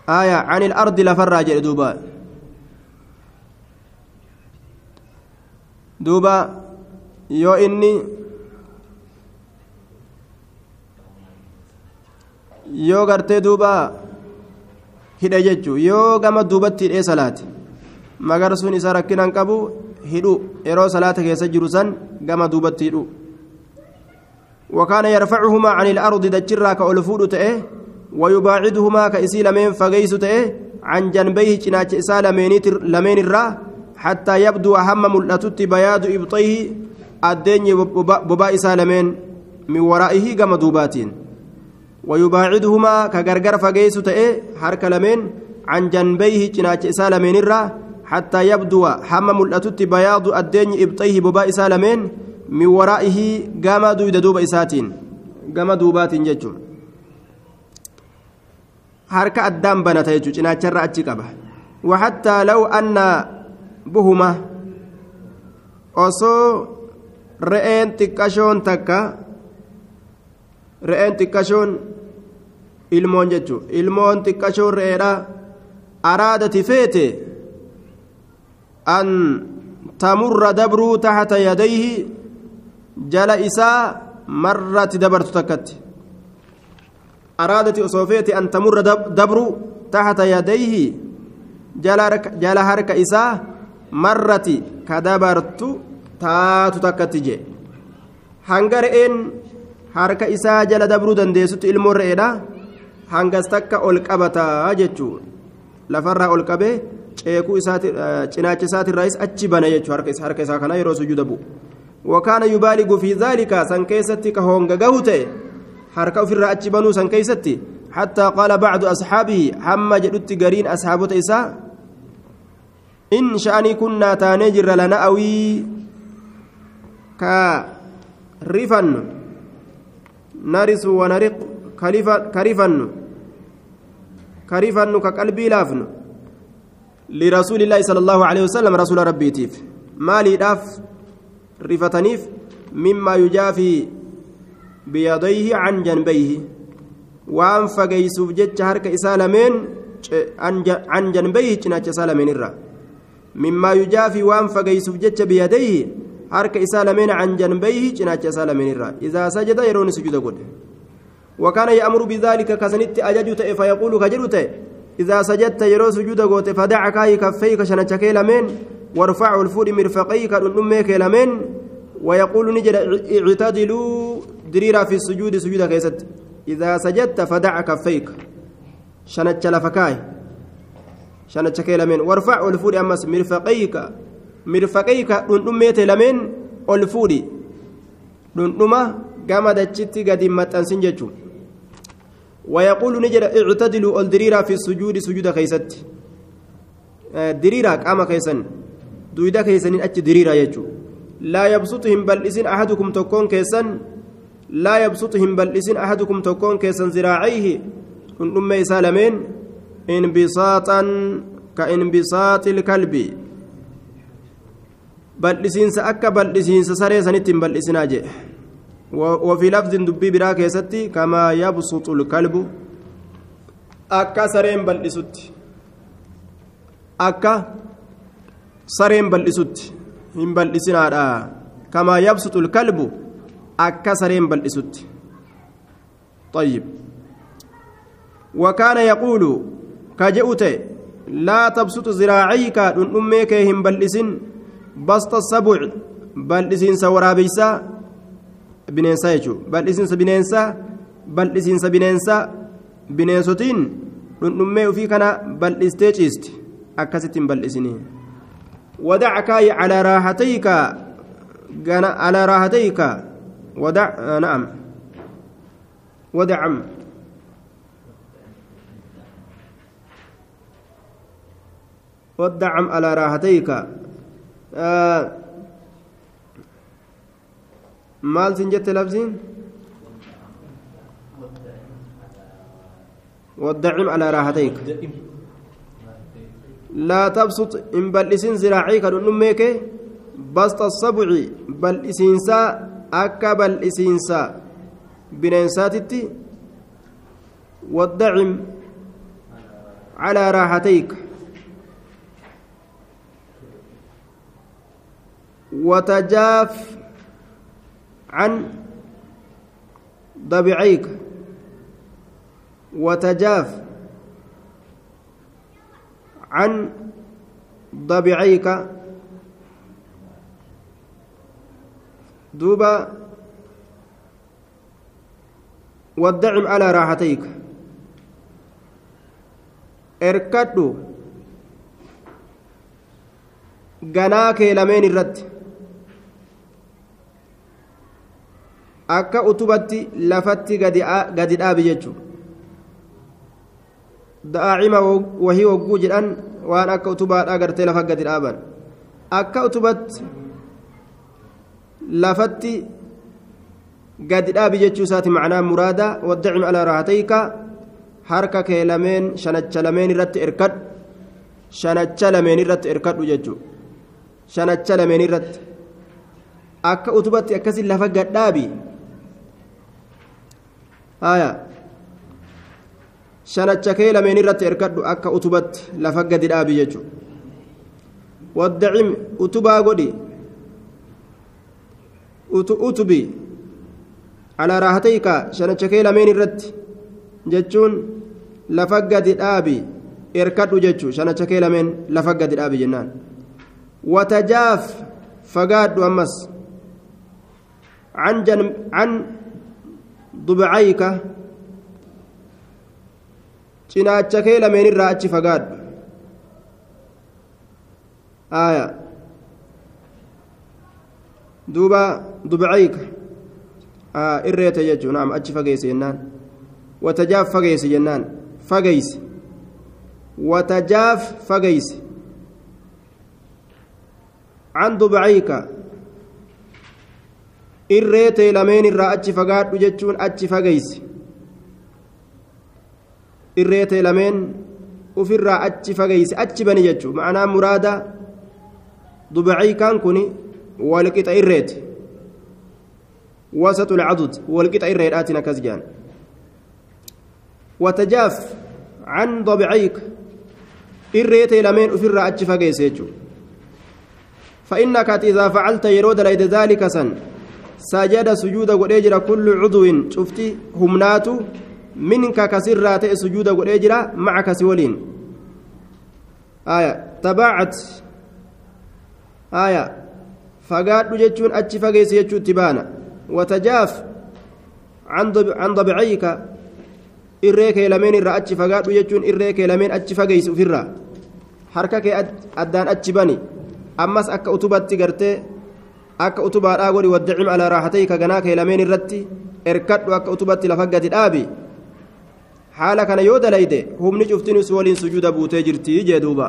آية 0.09 0.35
عن 0.35 0.63
الأرض 0.63 1.01
لفراج 1.01 1.59
دوبا 1.59 1.91
دوبا 6.01 6.37
يو 7.31 7.53
إني 7.55 7.93
hidha 15.25 15.41
jechuun 15.47 15.81
yoo 15.81 16.19
gama 16.19 16.45
duubatti 16.45 16.85
hidhee 16.87 17.03
salaate 17.09 17.45
magarsuun 18.31 18.75
isaa 18.79 18.93
rakkinaan 18.99 19.33
qabu 19.37 19.57
hidhu 20.13 20.33
yeroo 20.69 20.89
salaata 20.95 21.23
keessa 21.27 21.49
jiru 21.55 21.69
san 21.75 21.95
gama 22.31 22.49
duubatti 22.49 22.91
hidhu 22.91 23.05
وكان 24.75 25.05
يرفعهما 25.05 25.69
عن 25.69 25.87
الأرض 25.87 26.27
دجرا 26.27 26.73
كألفود 26.73 27.29
تأه 27.29 27.63
ويباعدهما 28.19 29.09
كإسي 29.09 29.43
لمن 29.43 29.73
فقيس 29.73 30.11
تأه 30.11 30.53
عن 30.83 31.11
جنبيه 31.11 31.59
جناج 31.59 31.95
إسا 31.95 32.21
لمن 32.85 33.19
الرا 33.19 33.59
حتى 33.97 34.45
يبدو 34.45 34.77
أهم 34.77 35.17
ملأتت 35.17 35.63
بياض 35.63 36.07
إبطيه 36.07 36.71
الدين 37.25 37.65
ببا 38.31 38.55
إسا 38.55 38.77
لمن 38.77 39.15
من 39.69 39.81
ورائه 39.81 40.37
كما 40.37 40.57
دوباتين. 40.57 41.13
ويباعدهما 42.05 43.07
كغرغر 43.07 43.59
فقيس 43.59 43.95
تأه 43.95 44.37
حرك 44.61 44.85
لمن 44.85 45.31
عن 45.69 45.91
جنبيه 45.91 46.53
جناج 46.53 46.87
إسا 46.87 47.11
لمن 47.11 47.37
الرا 47.37 47.71
حتى 48.05 48.49
يبدو 48.49 48.87
حم 49.09 49.41
ملأتت 49.41 49.83
بياض 49.83 50.29
الدين 50.29 50.83
إبطيه 50.83 51.21
ببا 51.21 51.49
إسا 51.49 51.69
لمن 51.69 52.09
من 52.49 52.67
ورائه 52.67 53.19
قام 53.65 53.85
دوب 53.93 54.37
إساتين. 54.37 54.93
حركة 59.15 59.47
الدام 59.47 59.79
بنت 59.87 60.09
يجو 60.09 60.31
جناچر 60.37 60.75
أجي 60.85 61.03
قبه 61.09 61.29
وحتى 61.85 62.37
لو 62.45 62.61
أن 62.67 62.97
بهما 63.87 64.31
osoo 65.95 66.67
re'een 67.51 67.89
xiqqashoon 67.99 68.57
takka 68.67 68.99
re'een 70.91 71.15
xiqqashoon 71.19 71.71
ilmoon 72.97 73.29
jechuun 73.33 73.63
ilmoon 73.81 74.19
xiqqashoon 74.27 74.75
re'eedha 74.79 75.13
araadati 76.13 76.61
feete 76.69 77.07
an 78.97 79.09
tamurra 80.03 80.51
dabruu 80.61 80.99
taxta 81.05 81.37
yadayhi 81.49 82.07
jala 83.13 83.39
isaa 83.49 83.81
marratti 84.45 84.99
dabartu 84.99 85.31
takkatti 85.39 85.84
an 87.39 88.49
tamurra 88.49 88.83
dabruu 89.15 89.57
taxta 89.91 90.27
yadayhi 90.27 90.95
jala 91.81 92.63
harka 92.69 92.95
isaa 92.95 93.41
marratti 93.93 94.63
ka 94.87 95.01
dabartu 95.01 95.69
taatu 96.19 96.79
takkatti 96.81 97.21
jee 97.27 97.41
hanga 98.49 98.81
re'een 98.87 99.15
harka 99.95 100.27
isaa 100.37 100.65
jala 100.67 100.87
dabruu 100.87 101.15
dandeessutti 101.15 101.69
ilmoon 101.73 101.97
re'eedha 101.97 102.29
hangas 103.11 103.47
takka 103.51 103.83
ol 103.89 103.99
qabataa 104.09 104.75
jechuu 104.81 105.21
lafarraa 105.89 106.31
ol 106.35 106.45
qabee 106.51 106.75
ceekuu 107.21 107.57
isaati 107.63 107.89
cinaacha 108.35 108.67
isaatirraayis 108.71 109.17
achi 109.27 109.49
bana 109.49 109.71
jechuu 109.75 109.93
harka 109.93 110.43
isaa 110.43 110.59
kana 110.59 110.75
yeroo 110.81 110.95
sujuuda 110.95 111.25
wakaana 112.05 112.47
yubaaligu 112.47 112.99
fi 112.99 113.15
dhaalika 113.15 113.65
san 113.71 113.87
keessatti 113.87 114.33
ka 114.33 114.41
honga 114.41 114.77
gahu 114.77 115.03
ta'e 115.03 115.23
harka 115.97 116.23
ofirraa 116.23 116.53
achi 116.55 116.71
banuu 116.71 116.93
san 116.93 117.09
حتى 117.95 118.23
قال 118.23 118.59
بعض 118.59 118.85
أصحابه 118.85 119.53
حما 119.61 119.99
جدت 119.99 120.43
قرين 120.43 120.67
أصحابه 120.67 121.19
إساء 121.19 121.45
إن 123.13 123.39
شأني 123.39 123.75
كنا 123.75 124.15
تانجر 124.15 124.67
لنا 124.75 124.97
أوي 124.97 125.65
كرفن 127.21 128.89
نرث 130.45 130.85
ونرق 130.87 131.37
كرفن 132.35 132.75
كرفن 134.51 134.93
كقلبي 135.05 135.49
لافن 135.49 135.81
لرسول 137.09 137.61
الله 137.63 137.81
صلى 137.83 137.99
الله 137.99 138.27
عليه 138.27 138.43
وسلم 138.43 138.75
رسول 138.83 138.99
ربي 139.07 139.31
تيف 139.31 139.63
مالي 139.99 140.37
داف 140.37 140.63
رفتنيف 141.63 142.21
مما 142.73 143.15
يجافي 143.15 143.89
بيديه 144.87 145.57
عن 145.57 145.83
جنبيه. 145.83 146.39
وان 147.29 147.67
فقيسوف 147.67 148.33
جتش 148.33 148.63
هرك 148.63 148.87
إسالمين 148.87 149.53
عن 150.89 151.13
جنبيه 151.13 151.61
جناش 151.61 151.89
سالمين 151.89 152.29
الرّ 152.29 152.55
مما 153.35 153.73
يجافي 153.73 154.23
وان 154.23 154.47
فقيسوف 154.49 154.97
جتش 154.97 155.23
بيديه 155.23 155.87
harka 156.35 156.59
isaa 156.59 156.85
lameen 156.85 157.11
can 157.19 157.37
janbayhi 157.37 157.95
cinaacha 157.97 158.29
isaa 158.29 158.47
lameen 158.47 158.69
irraa 158.75 158.93
idaa 159.01 159.31
sajada 159.31 159.63
yeroon 159.71 159.93
sujuda 159.93 160.21
godhe 160.27 160.45
وكان 161.39 161.69
يأمر 161.69 162.03
بذلك 162.03 162.59
كسنت 162.59 162.99
أجج 162.99 163.43
فيقول 163.59 163.93
كجرت 163.99 164.51
إذا 165.01 165.23
سجدت 165.23 165.63
يرو 165.63 165.91
سجود 165.91 166.21
غوت 166.21 166.51
فدع 166.51 166.89
كاي 166.91 167.17
كفيك 167.17 167.63
شنتك 167.63 168.05
لمن 168.05 168.45
وارفع 168.97 169.41
الفود 169.41 169.69
مرفقيك 169.69 170.35
الأمك 170.35 170.91
لمن 170.91 171.29
ويقول 172.05 172.55
نجد 172.55 172.75
اعتدلوا 172.75 174.21
دريرا 174.53 174.85
في 174.85 174.95
السجود 174.95 175.37
سجود 175.37 175.63
كيست 175.69 176.07
إذا 176.49 176.79
سجدت 176.79 177.21
فدع 177.21 177.61
كفيك 177.61 178.09
شنتك 179.07 179.47
لفكاي 179.47 179.97
شنتك 181.29 181.69
لمن 181.71 182.01
وارفع 182.01 182.49
الفود 182.49 182.75
أمس 182.75 183.07
مرفقيك 183.07 183.77
mirfaqayka 184.47 185.25
dhundhummeete 185.29 185.87
lameen 185.87 186.19
ol 186.69 186.87
fuudhi 186.87 187.25
dhundhuma 188.37 188.81
gama 189.27 189.55
dachitti 189.55 190.05
gadi 190.05 190.29
maxxansin 190.29 190.81
jechuun 190.83 191.13
wayaquulu 192.49 193.01
ni 193.01 193.09
jedha 193.09 193.33
ictadiluu 193.33 193.95
ol 193.97 194.09
diriiraa 194.09 194.45
fi 194.45 194.59
sujuudi 194.59 195.01
sujuuda 195.01 195.33
keeysatti 195.33 195.85
diriiraa 197.43 197.77
qaama 197.79 198.07
keessan 198.07 198.45
duyda 199.17 199.45
keeysaniin 199.45 199.83
jechuun 201.25 201.33
laa 201.33 201.49
yabsutu 201.49 201.89
hin 201.89 202.05
bal'isin 202.05 202.47
ahadukum 202.47 202.93
tokkoon 202.93 203.29
keessan 203.29 203.81
laa 204.51 204.79
yabsutu 204.79 205.19
hin 205.19 205.37
bal'isin 205.37 205.77
ahadukum 205.77 206.23
tokkoon 206.23 206.59
keessan 206.59 206.91
ziraacayhi 206.91 207.61
dhundhummee 208.19 208.61
isaa 208.61 208.83
lameen 208.83 209.15
inbisaaxan 209.89 210.89
ka 211.55 211.69
inbisaaxi 211.69 212.51
ilkalbi 212.51 213.17
bal'isiinsa 215.21 215.85
akka 215.85 216.11
bal'isiinsa 216.11 216.75
saree 216.75 217.03
sanitti 217.03 217.33
hin 217.33 217.41
bal'isinaa 217.41 217.87
jee 217.87 218.05
وفي 218.95 219.51
لفظ 219.51 219.75
دبي 219.75 220.11
برا 220.11 220.33
كيستي 220.33 220.89
كما 220.89 221.33
يبسط 221.33 221.89
الكلب 221.91 222.49
أكا 223.93 224.27
سرين 224.27 224.65
بلسوت 224.65 225.17
أكا 227.01 227.55
سرين 228.67 229.11
بلسوت 229.11 229.84
هم 230.16 230.34
بلسنا 230.34 231.32
كما 231.74 232.00
يبسط 232.00 232.36
الكلب 232.38 232.92
أكا 233.60 233.94
سرين 233.94 234.28
بلسوت 234.30 234.74
طيب 236.34 236.64
وكان 238.36 238.78
يقول 238.78 239.24
كجؤت 240.00 240.44
لا 241.08 241.50
تبسط 241.50 241.88
ذراعيك 241.90 242.60
دون 242.60 242.88
أمك 242.96 243.34
هم 243.34 243.64
بلسن 243.64 244.08
basta 244.88 245.20
sabuc 245.22 245.62
bal'isiinsa 246.30 246.90
waraabeysaa 246.96 247.54
bineensaa 248.76 249.14
jechuudha 249.16 249.50
bal'isiinsa 249.54 249.98
bineensaa 250.02 250.46
bal'isiinsa 251.16 251.70
bineensaa 251.76 252.22
bineensotiin 252.98 253.60
dhundhummee 254.22 254.68
ofii 254.72 254.88
kana 254.94 255.10
bal'istee 255.42 255.92
ciisti 255.98 256.32
akkasittiin 256.84 257.28
bal'isinii 258.79 258.83
ودع 258.83 259.21
كاي 259.21 259.51
على 259.51 259.83
راحتيك. 259.83 260.47
على 261.67 262.25
راحتيك. 262.25 262.81
ودع 263.57 263.89
آه 263.99 264.19
نعم. 264.19 264.47
ودعم. 266.15 266.63
ودعم 272.19 272.69
على 272.71 272.95
راحتيك. 272.95 273.49
maal 278.05 278.37
sin 278.37 278.51
jette 278.51 278.73
labsiin 278.75 279.11
والدعم 283.39 283.91
على 283.91 284.11
راحتيك. 284.11 284.55
لا 286.75 287.09
تبسط 287.09 287.75
إن 287.75 287.93
بل 287.93 288.13
إسن 288.13 288.37
زراعيك 288.37 288.85
نميك 288.85 289.61
بسط 290.35 290.63
السبع 290.63 291.09
بل 291.49 291.87
إسنسا 291.87 292.43
أكا 292.93 293.33
بل 293.33 293.53
إسنسا 293.65 294.41
بننساتتي 295.13 296.09
والدعم 297.73 298.41
على 299.97 300.31
راحتيك. 300.31 300.95
وتجاف 305.53 306.77
عن 308.11 308.51
ضبعيك. 310.29 310.87
وتجاف 312.77 313.64
عن 316.35 316.71
ضبعيك 317.75 318.47
دوبا 322.35 322.75
والدعم 325.97 326.47
على 326.47 326.67
راحتيك 326.71 327.23
اركدوا 330.03 330.75
ganaa 333.93 334.33
kee 334.39 334.55
lameen 334.59 334.85
irratti 334.89 335.25
akka 338.99 339.23
utubatti 339.33 339.81
lafatti 340.13 340.59
gadi 340.63 341.37
dhaabi 341.43 341.67
jechuudha 341.69 342.04
daa'ima 344.25 344.81
wahii 345.27 345.45
hogguu 345.45 345.79
jedhan 345.85 346.07
waan 346.51 346.71
akka 346.77 346.91
utubaadhaa 346.97 347.39
gartee 347.39 347.67
lafa 347.69 347.83
gadi 347.89 348.05
dhaaban 348.09 348.37
akka 349.21 349.45
utubatti 349.49 350.05
lafatti 352.05 352.53
gadi 354.11 354.33
dhaabi 354.37 354.59
jechuu 354.65 354.87
isaati 354.89 355.11
macnaa 355.17 355.43
muraada 355.51 355.87
waddacim 356.09 356.45
alaa 356.51 356.65
raahatayka 356.71 357.19
harka 358.11 358.43
kee 358.49 358.65
lameen 358.71 359.05
shanacha 359.23 359.63
lameen 359.67 359.91
irratti 359.95 360.25
irkadhu 360.27 360.61
shanacha 361.61 362.11
lameen 362.15 362.39
irratti 362.45 362.71
irkadhu 362.75 363.09
jechuudha 363.11 363.45
shanacha 364.35 364.77
lameen 364.81 365.03
irratti 365.07 365.41
akka 366.73 366.97
utubatti 366.99 367.37
akkasii 367.39 367.69
lafa 367.73 367.89
gadhaabi 367.97 368.45
haya 371.05 371.29
shanacha 373.25 373.75
kee 373.75 373.93
lameen 373.93 374.19
irratti 374.23 374.45
erkadhu 374.51 374.85
akka 374.93 375.11
utubatti 375.17 375.61
lafa 375.85 376.05
gadi 376.11 376.29
dhaabi 376.33 376.57
jechuudha 376.61 376.91
waddacim 378.39 378.89
utubaa 379.27 379.63
godhi 379.63 379.89
utubi 382.69 383.01
alaa 384.39 384.61
raahatayka 384.67 385.15
shanacha 385.39 385.69
kee 385.69 385.83
lameen 385.83 386.09
irratti 386.15 386.55
jechuun 387.33 387.73
lafa 388.49 388.81
gadi 388.93 389.15
dhaabi 389.23 389.57
erkadhu 390.15 390.61
jechuu 390.67 390.93
shanacha 390.99 391.27
kee 391.27 391.41
lameen 391.41 391.75
lafa 391.89 392.15
gadi 392.21 392.37
dhaabi 392.37 392.59
jennaan 392.63 392.89
watajaaf 393.97 394.71
fagaadhu 395.35 395.85
ammas 395.91 396.15
عن 397.95 399.05
ضبعيك 400.17 400.83
cinaacha 403.69 404.23
kee 404.23 404.39
lameen 404.45 404.67
irraa 404.73 404.89
achi 404.95 405.09
fagaadhu 405.15 405.55
aya 408.31 408.65
duuba 411.55 411.81
dubcayka 412.25 412.81
irreete 414.31 414.65
jechuu 414.69 414.93
naam 414.93 415.13
achi 415.13 415.33
fageeyse 415.33 415.67
jennaan 415.71 415.99
watajaaf 416.83 417.33
fageeyse 417.33 417.69
jennaan 417.73 418.05
fageeyse 418.51 419.01
watajaaf 420.31 421.27
fageeyse 421.29 421.75
can 424.55 424.79
dubcayka 424.79 425.39
irree 427.77 428.11
tee 428.17 428.33
lameen 428.33 428.65
irraa 428.71 428.91
achi 428.97 429.13
fagaadhu 429.13 429.59
jechuun 429.65 429.97
achi 430.07 430.29
fageysi 430.29 430.83
irreetee 433.37 433.83
lameen 433.83 434.17
ufirraa 434.97 435.41
achi 435.49 435.75
fageyse 435.75 436.17
achi 436.17 436.45
bani 436.45 436.63
jechuu. 436.63 436.93
Macnaa 436.93 437.27
muraada 437.27 437.73
dubacaykaan 439.15 439.81
kun 439.81 439.99
walqixa 440.59 441.13
irreeti. 441.21 441.65
وسط 443.35 443.73
العضد 443.73 444.17
والقطع 444.29 444.67
الريداتنا 444.67 445.21
كزجان 445.21 445.63
وتجاف 447.61 448.35
عن 448.87 449.25
ضبعيك 449.25 449.77
الريت 450.95 451.33
لمن 451.33 451.71
أفر 451.71 452.09
أتش 452.09 452.25
فقيسيجو 452.25 452.87
فإنك 454.51 454.91
إذا 454.91 455.29
فعلت 455.29 455.65
يرود 455.65 456.01
ليد 456.01 456.23
ذلك 456.23 456.67
سن 456.67 456.95
سجد 457.59 458.15
سجود 458.15 458.51
قريجرا 458.51 458.99
كل 458.99 459.27
عضو 459.41 459.91
شفتي 459.91 460.37
همناتو 460.57 461.21
منك 461.77 462.19
كسرات 462.31 462.87
سجود 462.87 463.29
قريجرا 463.29 463.93
معك 463.95 464.33
سولين 464.33 464.73
آية 466.49 466.73
تبعت 467.03 467.57
آية 469.35 469.65
فقاد 470.49 470.95
جتشون 470.95 471.33
أتش 471.33 471.57
فقيسيجو 471.57 472.19
تبانا 472.19 472.71
وتجاف 473.11 473.85
عن 474.89 475.55
ضبعيك 475.55 476.05
fagaadhu 478.37 478.73
jechuun 478.73 479.05
irree 479.05 479.33
kee 479.33 479.47
lameen 479.47 479.73
achi 479.73 479.95
fageysi 479.95 480.31
ofirraa 480.31 480.67
harka 481.55 481.81
kee 481.81 481.95
addaan 482.37 482.69
achi 482.69 482.93
bani 482.93 483.19
ammas 483.79 484.09
akka 484.09 484.31
utubatti 484.31 484.77
gartee 484.77 485.23
akka 485.99 486.23
utubaadhaa 486.23 486.73
godhi 486.73 486.89
waddacim 486.95 487.29
alaa 487.29 487.49
raaxatayka 487.49 487.99
ganaa 487.99 488.21
kee 488.21 488.37
lameen 488.37 488.61
irratti 488.61 489.07
erkadhu 489.45 489.95
akka 489.95 490.11
utubatti 490.11 490.49
lafa 490.49 490.67
gadi 490.67 490.89
dhaabi 490.89 491.23
haala 492.59 492.87
kana 492.89 493.03
yoo 493.03 493.19
dalayde 493.25 493.59
humni 493.79 494.05
cuftinus 494.11 494.51
waliin 494.57 494.77
sujuuda 494.83 495.13
buutee 495.17 495.43
jirtii 495.47 495.83
jee 495.89 496.01
duuba 496.05 496.27